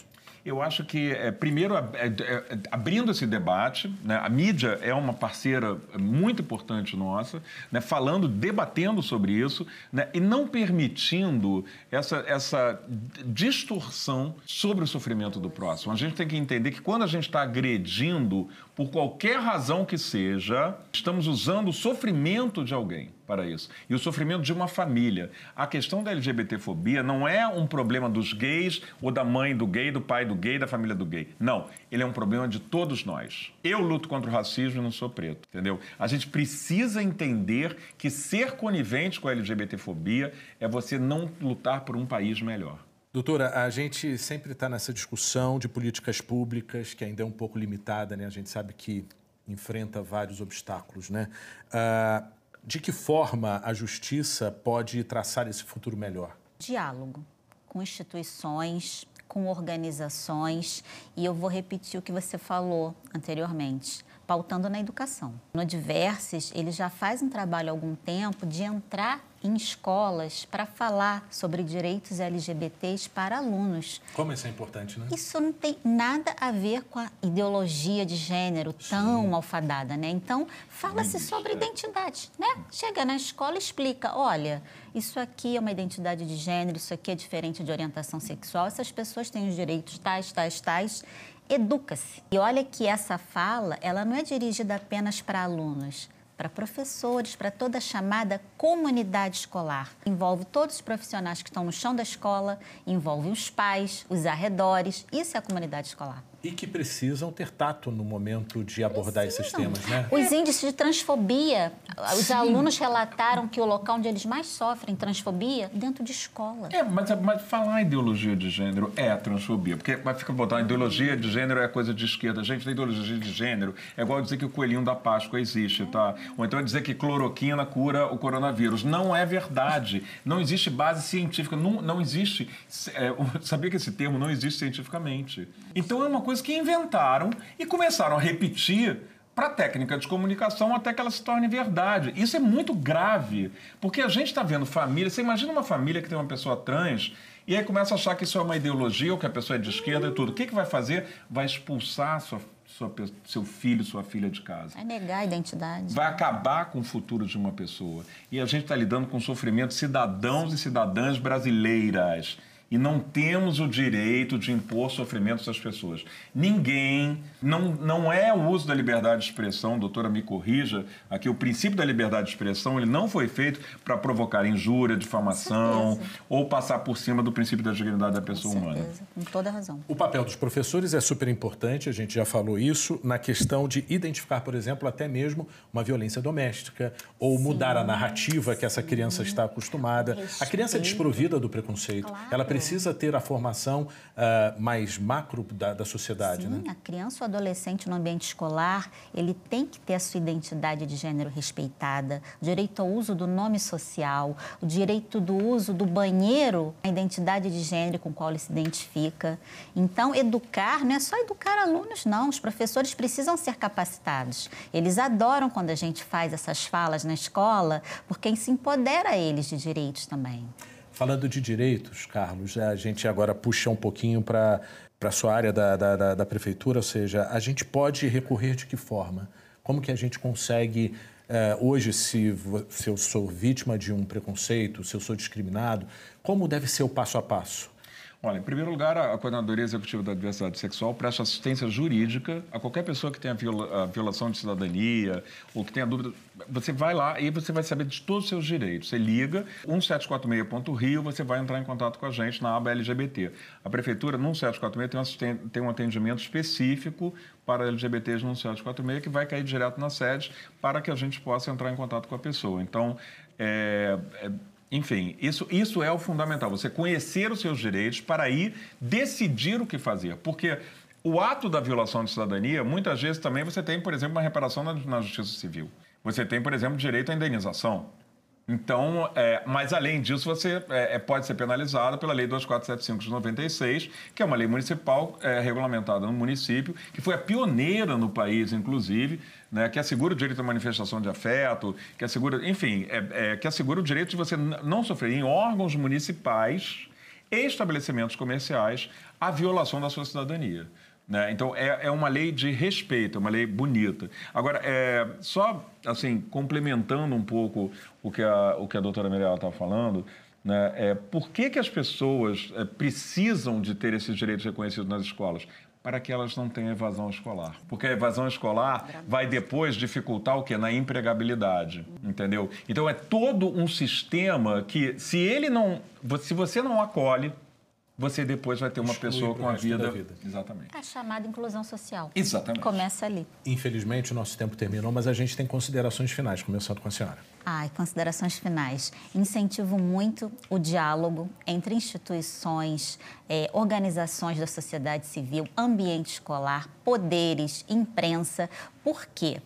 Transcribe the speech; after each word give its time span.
Eu 0.48 0.62
acho 0.62 0.86
que, 0.86 1.12
é, 1.12 1.30
primeiro, 1.30 1.76
é, 1.76 2.08
é, 2.08 2.60
abrindo 2.72 3.12
esse 3.12 3.28
debate, 3.28 3.94
né, 4.02 4.18
a 4.24 4.30
mídia 4.30 4.80
é 4.82 4.94
uma 4.94 5.12
parceira 5.12 5.78
muito 6.00 6.42
importante 6.42 6.96
nossa, 6.96 7.44
né, 7.70 7.82
falando, 7.82 8.30
debatendo 8.30 9.04
sobre 9.04 9.34
isso 9.34 9.68
né, 9.92 10.08
e 10.14 10.22
não 10.22 10.48
permitindo 10.48 11.66
essa, 11.92 12.24
essa 12.26 12.82
distorção 13.26 14.36
sobre 14.46 14.86
o 14.86 14.88
sofrimento 14.88 15.38
do 15.38 15.50
próximo. 15.50 15.92
A 15.92 15.98
gente 15.98 16.16
tem 16.16 16.26
que 16.26 16.38
entender 16.38 16.72
que 16.72 16.80
quando 16.80 17.04
a 17.04 17.08
gente 17.08 17.28
está 17.28 17.42
agredindo, 17.42 18.48
por 18.78 18.92
qualquer 18.92 19.40
razão 19.40 19.84
que 19.84 19.98
seja, 19.98 20.78
estamos 20.94 21.26
usando 21.26 21.70
o 21.70 21.74
sofrimento 21.74 22.64
de 22.64 22.76
alguém 22.76 23.10
para 23.26 23.44
isso. 23.44 23.72
E 23.90 23.96
o 23.96 23.98
sofrimento 23.98 24.44
de 24.44 24.54
uma 24.54 24.68
família. 24.68 25.32
A 25.56 25.66
questão 25.66 26.04
da 26.04 26.12
LGBTfobia 26.12 27.02
não 27.02 27.28
é 27.28 27.48
um 27.48 27.66
problema 27.66 28.08
dos 28.08 28.34
gays 28.34 28.84
ou 29.02 29.10
da 29.10 29.24
mãe 29.24 29.58
do 29.58 29.66
gay, 29.66 29.90
do 29.90 30.00
pai 30.00 30.26
do 30.26 30.36
gay, 30.36 30.60
da 30.60 30.68
família 30.68 30.96
do 30.96 31.08
gay. 31.08 31.30
Não. 31.40 31.66
Ele 31.92 32.04
é 32.04 32.06
um 32.06 32.14
problema 32.14 32.48
de 32.48 32.60
todos 32.60 33.04
nós. 33.04 33.52
Eu 33.64 33.80
luto 33.80 34.08
contra 34.08 34.30
o 34.30 34.34
racismo 34.34 34.80
e 34.80 34.84
não 34.84 34.92
sou 34.92 35.10
preto, 35.10 35.48
entendeu? 35.50 35.80
A 35.98 36.06
gente 36.06 36.28
precisa 36.28 37.02
entender 37.02 37.76
que 37.98 38.12
ser 38.12 38.52
conivente 38.52 39.20
com 39.20 39.28
a 39.28 39.32
LGBTfobia 39.32 40.32
é 40.60 40.68
você 40.68 41.00
não 41.00 41.32
lutar 41.42 41.82
por 41.82 41.98
um 41.98 42.06
país 42.06 42.40
melhor. 42.44 42.87
Doutora, 43.14 43.64
a 43.64 43.70
gente 43.70 44.18
sempre 44.18 44.52
está 44.52 44.70
nessa 44.70 44.94
discussão 44.94 45.58
de 45.58 45.68
políticas 45.68 46.22
públicas, 46.22 46.94
que 46.94 47.04
ainda 47.04 47.24
é 47.24 47.26
um 47.26 47.32
pouco 47.32 47.58
limitada, 47.58 48.16
né? 48.16 48.26
A 48.26 48.30
gente 48.30 48.50
sabe 48.50 48.74
que 48.74 49.08
enfrenta 49.48 50.02
vários 50.02 50.42
obstáculos, 50.42 51.10
né? 51.10 51.30
Ah, 51.72 52.28
de 52.64 52.80
que 52.80 52.92
forma 52.92 53.62
a 53.64 53.74
justiça 53.74 54.52
pode 54.52 55.04
traçar 55.04 55.48
esse 55.48 55.64
futuro 55.64 55.96
melhor? 55.96 56.38
diálogo 56.60 57.24
com 57.68 57.82
instituições, 57.82 59.06
com 59.28 59.48
organizações, 59.48 60.84
e 61.16 61.26
eu 61.26 61.34
vou 61.34 61.50
repetir 61.50 62.00
o 62.00 62.02
que 62.02 62.12
você 62.12 62.38
falou 62.38 62.96
anteriormente, 63.14 64.04
pautando 64.26 64.70
na 64.70 64.80
educação. 64.80 65.40
No 65.54 65.66
Diverses, 65.66 66.52
ele 66.56 66.72
já 66.72 66.90
faz 66.90 67.22
um 67.22 67.30
trabalho 67.30 67.70
há 67.70 67.72
algum 67.72 67.94
tempo 67.94 68.46
de 68.46 68.64
entrar 68.64 69.24
em 69.44 69.56
escolas 69.56 70.46
para 70.46 70.66
falar 70.66 71.28
sobre 71.30 71.64
direitos 71.64 72.20
LGBTs 72.20 73.10
para 73.10 73.38
alunos. 73.38 74.02
Como 74.14 74.34
isso 74.34 74.48
é 74.48 74.50
importante, 74.50 75.00
né? 75.00 75.08
Isso 75.12 75.40
não 75.40 75.54
tem 75.54 75.78
nada 75.84 76.36
a 76.40 76.52
ver 76.52 76.84
com 76.84 77.00
a 77.00 77.10
ideologia 77.22 78.06
de 78.06 78.16
gênero 78.16 78.74
tão 78.74 79.28
malfadada, 79.28 79.96
né? 79.96 80.10
Então, 80.10 80.48
fala-se 80.70 81.20
sobre 81.20 81.54
identidade, 81.54 82.30
né? 82.38 82.48
Chega 82.72 83.06
na 83.06 83.16
escola 83.16 83.56
e 83.56 83.60
explica, 83.60 84.16
olha, 84.16 84.62
isso 84.94 85.20
aqui 85.20 85.58
é 85.58 85.60
uma 85.60 85.72
identidade 85.72 86.26
de 86.26 86.36
gênero, 86.36 86.78
isso 86.78 86.94
aqui 86.94 87.12
é 87.12 87.16
diferente 87.16 87.64
de 87.64 87.72
orientação 87.72 88.20
sexual, 88.20 88.68
essas 88.68 88.92
pessoas 88.92 89.30
têm 89.30 89.48
os 89.50 89.56
direitos 89.56 89.98
tais, 90.00 90.32
tais, 90.32 90.60
tais. 90.60 91.04
Educa-se. 91.50 92.22
E 92.30 92.38
olha 92.38 92.62
que 92.64 92.86
essa 92.86 93.18
fala, 93.18 93.78
ela 93.80 94.04
não 94.04 94.16
é 94.16 94.22
dirigida 94.22 94.76
apenas 94.76 95.22
para 95.22 95.44
alunos, 95.44 96.10
para 96.38 96.48
professores, 96.48 97.36
para 97.36 97.50
toda 97.50 97.80
a 97.80 97.82
chamada 97.82 98.40
comunidade 98.56 99.38
escolar. 99.38 99.92
Envolve 100.06 100.46
todos 100.46 100.76
os 100.76 100.82
profissionais 100.82 101.42
que 101.42 101.50
estão 101.50 101.66
no 101.66 101.72
chão 101.72 101.96
da 101.96 102.04
escola, 102.04 102.60
envolve 102.86 103.30
os 103.30 103.50
pais, 103.50 104.06
os 104.08 104.26
arredores. 104.26 105.06
Isso 105.12 105.36
é 105.36 105.40
a 105.40 105.42
comunidade 105.42 105.88
escolar. 105.88 106.24
E 106.44 106.52
que 106.52 106.68
precisam 106.68 107.32
ter 107.32 107.50
tato 107.50 107.92
no 107.92 108.04
momento 108.04 108.64
de 108.64 108.84
abordar 108.84 109.26
esses 109.26 109.52
temas, 109.52 109.84
né? 109.88 110.08
Os 110.12 110.32
índices 110.32 110.70
de 110.70 110.74
transfobia, 110.74 111.74
os 112.18 112.30
alunos 112.30 112.78
relataram 112.78 113.48
que 113.48 113.60
o 113.60 113.66
local 113.66 113.98
onde 113.98 114.08
eles 114.08 114.26
mais 114.26 114.48
sofrem 114.48 114.96
transfobia 114.96 115.70
dentro 115.74 116.04
de 116.04 116.12
escola. 116.12 116.70
É, 116.72 116.84
mas, 116.84 117.10
mas 117.22 117.42
falar 117.42 117.82
ideologia 117.82 118.36
de 118.36 118.50
gênero 118.50 118.94
é 118.96 119.10
a 119.10 119.18
transfobia, 119.18 119.76
porque 119.76 119.96
vai 119.96 120.14
ficar 120.14 120.34
botando 120.34 120.62
ideologia 120.62 121.18
de 121.18 121.32
gênero 121.32 121.60
é 121.60 121.68
coisa 121.68 121.94
de 121.94 122.06
esquerda. 122.06 122.44
Gente, 122.44 122.68
a 122.68 122.72
ideologia 122.72 123.18
de 123.18 123.32
gênero 123.32 123.74
é 123.96 124.02
igual 124.02 124.22
dizer 124.22 124.38
que 124.38 124.46
o 124.46 124.50
coelhinho 124.50 124.84
da 124.84 124.96
Páscoa 124.96 125.40
existe, 125.40 125.86
tá? 125.88 126.16
Ou 126.38 126.46
então 126.46 126.60
é 126.60 126.64
dizer 126.64 126.82
que 126.84 126.94
cloroquina 126.94 127.66
cura 127.66 128.06
o 128.08 128.18
coronavírus. 128.18 128.84
Não 128.84 129.16
é 129.16 129.26
verdade. 129.26 130.04
Não 130.24 130.40
existe 130.40 130.70
base 130.70 131.08
científica. 131.08 131.56
Não, 131.56 131.82
não 131.82 132.02
existe. 132.02 132.50
é, 132.94 133.14
sabia 133.42 133.70
que 133.70 133.78
esse 133.78 133.92
termo 133.92 134.18
não 134.20 134.30
existe 134.30 134.60
cientificamente. 134.60 135.48
Então 135.76 136.04
é 136.04 136.08
uma 136.08 136.22
coisa 136.28 136.44
que 136.44 136.54
inventaram 136.54 137.30
e 137.58 137.66
começaram 137.66 138.18
a 138.18 138.20
repetir 138.20 139.00
para 139.34 139.48
a 139.48 139.50
técnica 139.50 139.98
de 139.98 140.06
comunicação 140.10 140.76
até 140.76 140.92
que 140.92 141.00
ela 141.00 141.10
se 141.10 141.24
torne 141.24 141.48
verdade. 141.48 142.12
Isso 142.18 142.36
é 142.36 142.40
muito 142.40 142.74
grave, 142.74 143.50
porque 143.80 144.02
a 144.02 144.10
gente 144.10 144.28
está 144.28 144.44
vendo 144.44 144.66
família. 144.66 145.10
Você 145.10 145.22
imagina 145.22 145.54
uma 145.54 145.64
família 145.64 146.02
que 146.02 146.10
tem 146.10 146.18
uma 146.18 146.28
pessoa 146.28 146.58
trans 146.58 147.16
e 147.48 147.56
aí 147.56 147.64
começa 147.64 147.94
a 147.94 147.96
achar 147.96 148.14
que 148.14 148.26
isso 148.26 148.38
é 148.38 148.42
uma 148.42 148.58
ideologia 148.58 149.14
ou 149.14 149.18
que 149.18 149.26
a 149.26 149.30
pessoa 149.30 149.56
é 149.56 149.62
de 149.62 149.70
esquerda 149.70 150.08
e 150.08 150.12
tudo. 150.12 150.34
O 150.34 150.36
que, 150.36 150.46
que 150.46 150.54
vai 150.54 150.66
fazer? 150.66 151.06
Vai 151.30 151.46
expulsar 151.46 152.20
sua, 152.20 152.42
sua 152.66 152.94
seu 153.26 153.46
filho, 153.46 153.86
sua 153.86 154.04
filha 154.04 154.30
de 154.30 154.42
casa. 154.42 154.78
É 154.78 154.84
negar 154.84 155.20
a 155.20 155.24
identidade. 155.24 155.94
Vai 155.94 156.08
acabar 156.08 156.66
com 156.66 156.80
o 156.80 156.84
futuro 156.84 157.26
de 157.26 157.38
uma 157.38 157.54
pessoa. 157.54 158.04
E 158.30 158.42
a 158.42 158.46
gente 158.46 158.64
está 158.64 158.76
lidando 158.76 159.08
com 159.08 159.16
o 159.16 159.22
sofrimento 159.22 159.70
de 159.70 159.76
cidadãos 159.76 160.52
e 160.52 160.58
cidadãs 160.58 161.18
brasileiras. 161.18 162.38
E 162.70 162.78
não 162.78 163.00
temos 163.00 163.60
o 163.62 163.68
direito 163.68 164.38
de 164.38 164.52
impor 164.52 164.92
sofrimento 164.92 165.50
às 165.50 165.58
pessoas. 165.58 166.04
Ninguém, 166.36 167.18
não, 167.42 167.74
não 167.76 168.12
é 168.12 168.34
o 168.34 168.48
uso 168.50 168.68
da 168.68 168.74
liberdade 168.74 169.22
de 169.22 169.28
expressão, 169.30 169.80
doutora 169.80 170.10
me 170.10 170.22
corrija, 170.22 170.86
aqui 171.10 171.30
o 171.30 171.34
princípio 171.34 171.78
da 171.78 171.86
liberdade 171.86 172.28
de 172.28 172.34
expressão 172.34 172.78
ele 172.78 172.86
não 172.90 173.08
foi 173.08 173.28
feito 173.28 173.60
para 173.84 173.98
provocar 173.98 174.46
injúria, 174.46 174.96
difamação 174.98 176.00
ou 176.30 176.46
passar 176.48 176.80
por 176.80 176.98
cima 176.98 177.24
do 177.24 177.32
princípio 177.32 177.64
da 177.64 177.72
dignidade 177.72 178.16
da 178.16 178.22
pessoa 178.22 178.54
Com 178.54 178.60
humana. 178.62 178.86
com 179.16 179.22
toda 179.24 179.50
razão. 179.50 179.80
O 179.88 179.96
papel 179.96 180.24
dos 180.24 180.36
professores 180.36 180.94
é 180.94 181.00
super 181.02 181.28
importante, 181.28 181.90
a 181.90 181.92
gente 181.94 182.14
já 182.16 182.26
falou 182.26 182.60
isso, 182.60 183.00
na 183.04 183.18
questão 183.18 183.68
de 183.68 183.86
identificar, 183.90 184.42
por 184.42 184.54
exemplo, 184.56 184.88
até 184.88 185.08
mesmo 185.08 185.48
uma 185.74 185.84
violência 185.84 186.22
doméstica 186.22 186.94
ou 187.20 187.40
mudar 187.40 187.78
a 187.78 187.84
narrativa 187.84 188.56
que 188.56 188.66
essa 188.66 188.84
criança 188.84 189.24
está 189.24 189.46
acostumada. 189.46 190.14
A 190.40 190.46
criança 190.46 190.78
é 190.78 190.80
Respeito. 190.80 190.84
desprovida 190.84 191.40
do 191.40 191.50
preconceito, 191.50 192.08
Claro. 192.08 192.26
ela 192.32 192.46
precisa 192.58 192.94
ter 192.94 193.16
a 193.16 193.20
formação 193.20 193.84
uh, 193.84 194.60
mais 194.60 194.98
macro 194.98 195.44
da, 195.52 195.74
da 195.74 195.86
sociedade, 195.86 196.44
Sim, 196.44 196.50
né? 196.50 196.64
a 196.70 196.76
criança 196.76 197.24
ou 197.24 197.28
adolescente 197.28 197.88
no 197.88 197.96
ambiente 197.96 198.28
escolar, 198.28 198.92
ele 199.14 199.36
tem 199.50 199.66
que 199.66 199.80
ter 199.80 199.94
a 199.94 200.00
sua 200.00 200.18
identidade 200.20 200.86
de 200.86 200.96
gênero 200.96 201.30
respeitada, 201.30 202.22
o 202.42 202.46
direito 202.46 202.82
ao 202.82 202.88
uso 202.88 203.14
do 203.14 203.28
nome 203.28 203.60
social, 203.60 204.36
o 204.62 204.66
direito 204.66 205.22
do 205.22 205.36
uso 205.36 205.74
do 205.74 205.86
banheiro, 205.86 206.74
a 206.84 206.88
identidade 206.88 207.50
de 207.50 207.62
gênero 207.62 208.00
com 208.00 208.12
qual 208.12 208.32
ele 208.32 208.40
se 208.40 208.52
identifica. 208.52 209.40
Então, 209.76 210.16
educar 210.16 210.84
não 210.84 210.96
é 210.96 211.00
só 211.00 211.16
educar 211.18 211.62
alunos, 211.62 212.06
não. 212.06 212.30
Os 212.30 212.40
professores 212.40 212.94
precisam 212.94 213.38
ser 213.38 213.56
capacitados. 213.56 214.50
Eles 214.74 214.98
adoram 214.98 215.50
quando 215.50 215.70
a 215.70 215.76
gente 215.76 216.04
faz 216.04 216.34
essas 216.34 216.66
falas 216.66 217.04
na 217.04 217.14
escola, 217.14 217.84
porque 218.08 218.36
se 218.36 218.50
empodera 218.50 219.16
eles 219.16 219.48
de 219.48 219.58
direitos 219.58 220.06
também. 220.06 220.48
Falando 220.98 221.30
de 221.30 221.40
direitos, 221.40 222.08
Carlos, 222.08 222.58
a 222.58 222.76
gente 222.76 223.08
agora 223.08 223.36
puxa 223.36 223.70
um 223.70 223.76
pouquinho 223.76 224.20
para 224.20 224.60
a 225.00 225.12
sua 225.12 225.32
área 225.32 225.54
da, 225.54 225.76
da, 225.76 226.16
da, 226.16 226.26
prefeitura, 226.26 226.80
ou 226.80 226.84
seja, 226.84 227.28
a 227.30 227.40
gente 227.40 227.64
pode 227.64 228.08
recorrer 228.08 228.56
de 228.56 228.66
que 228.66 228.76
forma? 228.76 229.30
Como 229.62 229.80
que 229.80 229.92
a 229.92 229.96
gente 229.96 230.18
consegue, 230.18 230.96
eh, 231.30 231.56
hoje, 231.62 231.94
se, 231.94 232.36
se 232.68 232.90
eu 232.90 232.98
sou 232.98 233.28
vítima 233.28 233.78
de 233.78 233.94
um 233.94 234.04
preconceito, 234.04 234.84
se 234.84 234.96
eu 234.96 235.00
sou 235.00 235.16
discriminado, 235.16 235.86
como 236.24 236.48
deve 236.48 236.66
ser 236.66 236.82
o 236.82 236.90
passo 236.90 237.20
a 237.20 237.22
passo? 237.22 237.70
Olha, 238.22 238.40
em 238.40 238.42
primeiro 238.42 238.72
lugar, 238.72 238.98
a 238.98 239.16
Coordenadoria 239.16 239.64
Executiva 239.64 240.02
da 240.02 240.16
Diversidade 240.16 240.58
Sexual 240.58 240.92
presta 240.92 241.22
assistência 241.22 241.70
jurídica 241.70 242.44
a 242.52 242.60
qualquer 242.60 242.84
pessoa 242.84 243.14
que 243.14 243.20
tenha 243.20 243.36
viola, 243.36 243.86
violação 243.86 244.32
de 244.32 244.40
cidadania 244.40 245.24
ou 245.54 245.64
que 245.64 245.72
tenha 245.72 245.86
dúvida. 245.86 246.12
Você 246.50 246.72
vai 246.72 246.96
lá 246.96 247.20
e 247.20 247.30
você 247.30 247.52
vai 247.52 247.62
saber 247.62 247.86
de 247.86 248.02
todos 248.02 248.24
os 248.24 248.30
seus 248.30 248.44
direitos. 248.44 248.90
Você 248.90 248.98
liga 248.98 249.46
1746.rio, 249.68 251.04
você 251.04 251.24
vai 251.24 251.40
entrar 251.40 251.60
em 251.60 251.64
contato 251.64 252.00
com 252.00 252.08
a 252.08 252.12
gente 252.12 252.42
na 252.42 252.56
aba 252.56 252.72
LGBT. 252.72 253.32
A 253.64 253.70
Prefeitura, 253.70 254.18
no 254.18 254.30
1746, 254.30 255.16
tem 255.16 255.36
tem 255.36 255.62
um 255.62 255.70
atendimento 255.70 256.20
específico 256.20 257.14
para 257.46 257.68
LGBTs 257.68 258.24
no 258.24 258.32
1746 258.32 259.04
que 259.04 259.10
vai 259.10 259.28
cair 259.28 259.44
direto 259.44 259.80
na 259.80 259.92
sede 259.92 260.32
para 260.60 260.82
que 260.82 260.90
a 260.90 260.96
gente 260.96 261.22
possa 261.22 261.52
entrar 261.52 261.72
em 261.72 261.76
contato 261.76 262.08
com 262.08 262.16
a 262.16 262.20
pessoa. 262.20 262.64
Então, 262.64 262.98
é, 263.38 264.00
é 264.24 264.32
enfim, 264.72 265.16
isso, 265.22 265.48
isso 265.50 265.82
é 265.82 265.92
o 265.92 265.98
fundamental, 265.98 266.50
você 266.50 266.70
conhecer 266.70 267.32
os 267.32 267.40
seus 267.40 267.58
direitos 267.58 268.02
para 268.02 268.24
aí 268.24 268.54
decidir 268.82 269.62
o 269.62 269.66
que 269.66 269.78
fazer. 269.78 270.18
Porque 270.18 270.60
o 271.04 271.22
ato 271.22 271.48
da 271.48 271.60
violação 271.62 272.04
de 272.04 272.12
cidadania, 272.12 272.64
muitas 272.64 273.02
vezes 273.02 273.22
também 273.22 273.44
você 273.44 273.64
tem, 273.64 273.80
por 273.80 273.94
exemplo, 273.94 274.16
uma 274.16 274.22
reparação 274.22 274.64
na, 274.64 274.74
na 274.74 275.02
justiça 275.02 275.40
civil. 275.40 275.70
Você 276.04 276.26
tem, 276.26 276.42
por 276.42 276.54
exemplo, 276.54 276.78
direito 276.78 277.12
à 277.12 277.16
indenização. 277.16 277.90
Então, 278.50 279.10
é, 279.14 279.44
mas 279.46 279.74
além 279.74 280.02
disso, 280.02 280.24
você 280.24 280.64
é, 280.70 280.96
é 280.96 281.00
pode 281.00 281.26
ser 281.26 281.36
penalizado 281.36 281.98
pela 281.98 282.14
Lei 282.14 282.26
2475 282.28 283.04
de 283.04 283.10
96, 283.10 283.90
que 284.16 284.24
é 284.24 284.26
uma 284.26 284.38
lei 284.38 284.48
municipal 284.48 285.20
é, 285.22 285.42
regulamentada 285.42 286.06
no 286.06 286.14
município, 286.14 286.74
que 286.94 287.02
foi 287.02 287.14
a 287.14 287.18
pioneira 287.18 287.98
no 287.98 288.10
país, 288.10 288.54
inclusive, 288.54 289.20
né, 289.52 289.70
que 289.70 289.80
assegura 289.80 290.14
o 290.14 290.18
direito 290.18 290.40
à 290.40 290.44
manifestação 290.44 291.02
de 291.02 291.10
afeto, 291.10 291.76
que 291.98 292.04
assegura, 292.04 292.48
enfim, 292.48 292.86
é, 292.90 293.32
é, 293.32 293.38
que 293.38 293.48
assegura 293.48 293.80
o 293.80 293.84
direito 293.84 294.10
de 294.10 294.16
você 294.16 294.36
não 294.36 294.84
sofrer 294.84 295.12
em 295.12 295.24
órgãos 295.24 295.76
municipais 295.76 296.88
e 297.32 297.46
estabelecimentos 297.46 298.16
comerciais 298.16 298.90
a 299.20 299.32
violação 299.32 299.82
da 299.82 299.90
sua 299.90 300.06
cidadania. 300.06 300.68
Né? 301.08 301.32
Então, 301.32 301.56
é, 301.56 301.86
é 301.86 301.92
uma 301.92 302.10
lei 302.10 302.34
de 302.34 302.52
respeito, 302.52 303.18
é 303.18 303.20
uma 303.20 303.30
lei 303.30 303.46
bonita. 303.46 304.10
Agora, 304.34 304.60
é, 304.64 305.08
só 305.22 305.66
assim, 305.86 306.20
complementando 306.20 307.16
um 307.16 307.24
pouco 307.24 307.72
o 308.04 308.12
que 308.12 308.22
a, 308.22 308.58
o 308.58 308.68
que 308.68 308.78
a 308.78 308.82
doutora 308.82 309.10
Miriam 309.10 309.34
estava 309.34 309.54
falando, 309.54 310.06
né? 310.48 310.74
É, 310.76 310.96
por 310.96 311.30
que, 311.30 311.50
que 311.50 311.60
as 311.60 311.70
pessoas 311.70 312.54
é, 312.56 312.64
precisam 312.64 313.60
de 313.60 313.76
ter 313.76 313.94
esses 313.94 314.16
direitos 314.16 314.46
reconhecidos 314.46 314.88
nas 314.88 315.02
escolas? 315.02 315.46
Para 315.82 316.00
que 316.00 316.12
elas 316.12 316.36
não 316.36 316.50
tenham 316.50 316.72
evasão 316.72 317.10
escolar. 317.10 317.56
Porque 317.68 317.88
a 317.88 317.92
evasão 317.92 318.28
escolar 318.28 319.04
vai 319.08 319.26
depois 319.26 319.76
dificultar 319.76 320.38
o 320.38 320.44
quê? 320.44 320.58
Na 320.58 320.72
empregabilidade, 320.72 321.88
entendeu? 322.04 322.50
Então 322.68 322.90
é 322.90 322.94
todo 322.94 323.48
um 323.50 323.68
sistema 323.68 324.64
que, 324.64 325.00
se 325.00 325.18
ele 325.18 325.50
não. 325.50 325.82
Se 326.20 326.34
você 326.34 326.62
não 326.62 326.82
acolhe, 326.82 327.32
você 327.98 328.24
depois 328.24 328.60
vai 328.60 328.70
ter 328.70 328.80
uma 328.80 328.92
Exclui 328.92 329.12
pessoa 329.12 329.36
com 329.36 329.50
a 329.50 329.54
vida... 329.54 329.90
vida. 329.90 330.14
Exatamente. 330.24 330.76
É 330.76 330.80
a 330.80 330.84
chamada 330.84 331.28
inclusão 331.28 331.64
social. 331.64 332.12
Exatamente. 332.14 332.62
Começa 332.62 333.06
ali. 333.06 333.26
Infelizmente, 333.46 334.12
o 334.12 334.16
nosso 334.16 334.38
tempo 334.38 334.56
terminou, 334.56 334.92
mas 334.92 335.08
a 335.08 335.14
gente 335.14 335.36
tem 335.36 335.48
considerações 335.48 336.12
finais, 336.12 336.44
começando 336.44 336.80
com 336.80 336.88
a 336.88 336.92
senhora. 336.92 337.18
Ai, 337.50 337.72
considerações 337.78 338.38
finais. 338.38 338.92
Incentivo 339.16 339.80
muito 339.80 340.30
o 340.50 340.60
diálogo 340.60 341.30
entre 341.48 341.74
instituições, 341.74 343.00
eh, 343.30 343.50
organizações 343.54 344.38
da 344.38 344.46
sociedade 344.46 345.08
civil, 345.08 345.48
ambiente 345.56 346.08
escolar, 346.16 346.68
poderes, 346.84 347.64
imprensa. 347.70 348.50
Por 348.84 349.06
quê? 349.16 349.42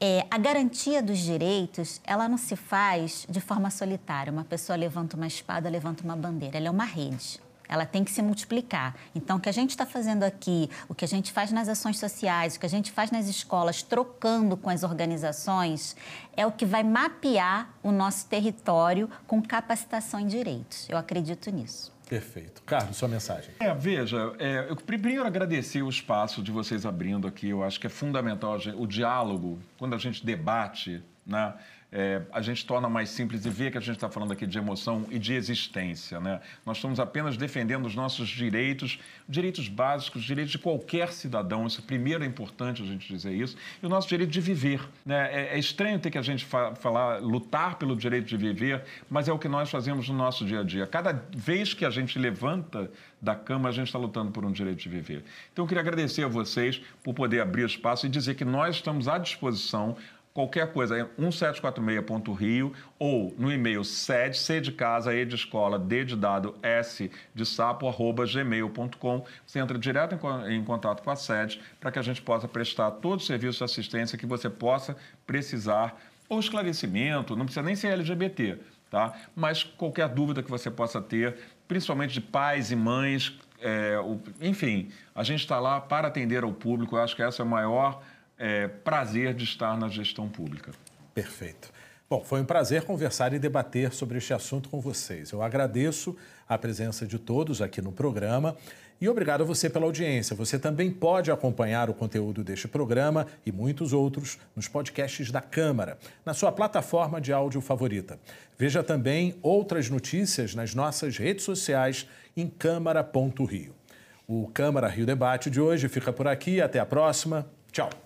É, 0.00 0.26
a 0.28 0.36
garantia 0.38 1.00
dos 1.00 1.18
direitos, 1.18 2.00
ela 2.02 2.28
não 2.28 2.36
se 2.36 2.56
faz 2.56 3.24
de 3.30 3.40
forma 3.40 3.70
solitária. 3.70 4.32
Uma 4.32 4.44
pessoa 4.44 4.76
levanta 4.76 5.16
uma 5.16 5.28
espada, 5.28 5.68
levanta 5.68 6.02
uma 6.02 6.16
bandeira. 6.16 6.56
Ela 6.56 6.66
é 6.66 6.70
uma 6.70 6.84
rede. 6.84 7.40
Ela 7.68 7.86
tem 7.86 8.04
que 8.04 8.10
se 8.10 8.22
multiplicar. 8.22 8.94
Então, 9.14 9.36
o 9.36 9.40
que 9.40 9.48
a 9.48 9.52
gente 9.52 9.70
está 9.70 9.86
fazendo 9.86 10.22
aqui, 10.22 10.70
o 10.88 10.94
que 10.94 11.04
a 11.04 11.08
gente 11.08 11.32
faz 11.32 11.52
nas 11.52 11.68
ações 11.68 11.98
sociais, 11.98 12.56
o 12.56 12.60
que 12.60 12.66
a 12.66 12.68
gente 12.68 12.90
faz 12.92 13.10
nas 13.10 13.26
escolas, 13.26 13.82
trocando 13.82 14.56
com 14.56 14.70
as 14.70 14.82
organizações, 14.82 15.96
é 16.36 16.46
o 16.46 16.52
que 16.52 16.64
vai 16.64 16.82
mapear 16.82 17.70
o 17.82 17.90
nosso 17.90 18.26
território 18.26 19.08
com 19.26 19.42
capacitação 19.42 20.20
em 20.20 20.26
direitos. 20.26 20.88
Eu 20.88 20.98
acredito 20.98 21.50
nisso. 21.50 21.96
Perfeito. 22.08 22.62
Carlos, 22.62 22.96
sua 22.96 23.08
mensagem. 23.08 23.50
É, 23.58 23.74
veja, 23.74 24.32
é, 24.38 24.66
eu 24.68 24.76
primeiro 24.76 25.26
agradecer 25.26 25.82
o 25.82 25.88
espaço 25.88 26.40
de 26.40 26.52
vocês 26.52 26.86
abrindo 26.86 27.26
aqui. 27.26 27.48
Eu 27.48 27.64
acho 27.64 27.80
que 27.80 27.86
é 27.88 27.90
fundamental 27.90 28.56
o 28.76 28.86
diálogo, 28.86 29.58
quando 29.76 29.94
a 29.94 29.98
gente 29.98 30.24
debate, 30.24 31.02
né? 31.26 31.52
É, 31.98 32.20
a 32.30 32.42
gente 32.42 32.66
torna 32.66 32.90
mais 32.90 33.08
simples 33.08 33.46
e 33.46 33.48
vê 33.48 33.70
que 33.70 33.78
a 33.78 33.80
gente 33.80 33.94
está 33.94 34.10
falando 34.10 34.30
aqui 34.30 34.46
de 34.46 34.58
emoção 34.58 35.06
e 35.10 35.18
de 35.18 35.32
existência. 35.32 36.20
Né? 36.20 36.42
Nós 36.66 36.76
estamos 36.76 37.00
apenas 37.00 37.38
defendendo 37.38 37.86
os 37.86 37.94
nossos 37.94 38.28
direitos, 38.28 38.98
direitos 39.26 39.66
básicos, 39.66 40.22
direitos 40.22 40.52
de 40.52 40.58
qualquer 40.58 41.10
cidadão. 41.10 41.66
Isso 41.66 41.82
primeiro 41.82 42.22
é 42.22 42.26
importante 42.26 42.82
a 42.82 42.84
gente 42.84 43.08
dizer 43.08 43.32
isso. 43.32 43.56
E 43.82 43.86
o 43.86 43.88
nosso 43.88 44.06
direito 44.10 44.28
de 44.28 44.42
viver. 44.42 44.86
Né? 45.06 45.30
É, 45.32 45.56
é 45.56 45.58
estranho 45.58 45.98
ter 45.98 46.10
que 46.10 46.18
a 46.18 46.22
gente 46.22 46.44
fa 46.44 46.74
falar, 46.74 47.18
lutar 47.22 47.76
pelo 47.76 47.96
direito 47.96 48.26
de 48.26 48.36
viver, 48.36 48.84
mas 49.08 49.26
é 49.26 49.32
o 49.32 49.38
que 49.38 49.48
nós 49.48 49.70
fazemos 49.70 50.06
no 50.10 50.16
nosso 50.18 50.44
dia 50.44 50.60
a 50.60 50.62
dia. 50.62 50.86
Cada 50.86 51.24
vez 51.34 51.72
que 51.72 51.86
a 51.86 51.90
gente 51.90 52.18
levanta 52.18 52.90
da 53.22 53.34
cama, 53.34 53.70
a 53.70 53.72
gente 53.72 53.86
está 53.86 53.98
lutando 53.98 54.30
por 54.30 54.44
um 54.44 54.52
direito 54.52 54.80
de 54.80 54.88
viver. 54.90 55.24
Então, 55.50 55.64
eu 55.64 55.68
queria 55.68 55.80
agradecer 55.80 56.22
a 56.22 56.28
vocês 56.28 56.82
por 57.02 57.14
poder 57.14 57.40
abrir 57.40 57.64
espaço 57.64 58.04
e 58.04 58.08
dizer 58.10 58.34
que 58.34 58.44
nós 58.44 58.76
estamos 58.76 59.08
à 59.08 59.16
disposição 59.16 59.96
qualquer 60.36 60.70
coisa, 60.70 60.98
é 60.98 61.04
1746.rio 61.18 62.74
ou 62.98 63.34
no 63.38 63.50
e-mail 63.50 63.82
sede, 63.82 64.36
C 64.36 64.60
de 64.60 64.70
casa, 64.70 65.14
E 65.14 65.24
de 65.24 65.34
escola, 65.34 65.78
D 65.78 66.04
de 66.04 66.14
dado, 66.14 66.54
S 66.62 67.10
de 67.34 67.46
sapo, 67.46 67.88
arroba 67.88 68.26
gmail.com. 68.26 69.24
Você 69.46 69.58
entra 69.58 69.78
direto 69.78 70.14
em, 70.14 70.56
em 70.56 70.62
contato 70.62 71.02
com 71.02 71.10
a 71.10 71.16
sede 71.16 71.58
para 71.80 71.90
que 71.90 71.98
a 71.98 72.02
gente 72.02 72.20
possa 72.20 72.46
prestar 72.46 72.90
todo 72.90 73.20
o 73.20 73.22
serviço 73.22 73.58
de 73.58 73.64
assistência 73.64 74.18
que 74.18 74.26
você 74.26 74.50
possa 74.50 74.94
precisar 75.26 75.98
ou 76.28 76.38
esclarecimento, 76.38 77.34
não 77.34 77.46
precisa 77.46 77.64
nem 77.64 77.74
ser 77.74 77.92
LGBT, 77.92 78.58
tá? 78.90 79.14
Mas 79.34 79.62
qualquer 79.62 80.08
dúvida 80.08 80.42
que 80.42 80.50
você 80.50 80.70
possa 80.70 81.00
ter, 81.00 81.34
principalmente 81.66 82.12
de 82.12 82.20
pais 82.20 82.70
e 82.70 82.76
mães, 82.76 83.38
é, 83.58 83.98
o, 84.00 84.20
enfim, 84.40 84.90
a 85.14 85.22
gente 85.22 85.40
está 85.40 85.58
lá 85.58 85.80
para 85.80 86.08
atender 86.08 86.44
ao 86.44 86.52
público. 86.52 86.96
Eu 86.96 87.02
acho 87.02 87.16
que 87.16 87.22
essa 87.22 87.42
é 87.42 87.44
a 87.44 87.48
maior 87.48 88.02
é, 88.38 88.68
prazer 88.68 89.34
de 89.34 89.44
estar 89.44 89.76
na 89.76 89.88
gestão 89.88 90.28
pública. 90.28 90.72
Perfeito. 91.14 91.70
Bom, 92.08 92.22
foi 92.22 92.40
um 92.40 92.44
prazer 92.44 92.82
conversar 92.82 93.32
e 93.32 93.38
debater 93.38 93.92
sobre 93.92 94.18
este 94.18 94.32
assunto 94.32 94.68
com 94.68 94.80
vocês. 94.80 95.32
Eu 95.32 95.42
agradeço 95.42 96.16
a 96.48 96.56
presença 96.56 97.04
de 97.04 97.18
todos 97.18 97.60
aqui 97.60 97.82
no 97.82 97.90
programa 97.90 98.56
e 99.00 99.08
obrigado 99.08 99.40
a 99.42 99.44
você 99.44 99.68
pela 99.68 99.86
audiência. 99.86 100.36
Você 100.36 100.56
também 100.56 100.90
pode 100.90 101.32
acompanhar 101.32 101.90
o 101.90 101.94
conteúdo 101.94 102.44
deste 102.44 102.68
programa 102.68 103.26
e 103.44 103.50
muitos 103.50 103.92
outros 103.92 104.38
nos 104.54 104.68
podcasts 104.68 105.32
da 105.32 105.40
Câmara, 105.40 105.98
na 106.24 106.32
sua 106.32 106.52
plataforma 106.52 107.20
de 107.20 107.32
áudio 107.32 107.60
favorita. 107.60 108.20
Veja 108.56 108.84
também 108.84 109.34
outras 109.42 109.90
notícias 109.90 110.54
nas 110.54 110.76
nossas 110.76 111.18
redes 111.18 111.44
sociais 111.44 112.08
em 112.36 112.48
câmara.rio. 112.48 113.74
O 114.28 114.48
Câmara 114.48 114.88
Rio 114.88 115.06
Debate 115.06 115.50
de 115.50 115.60
hoje 115.60 115.88
fica 115.88 116.12
por 116.12 116.28
aqui. 116.28 116.60
Até 116.60 116.78
a 116.78 116.86
próxima. 116.86 117.46
Tchau. 117.72 118.05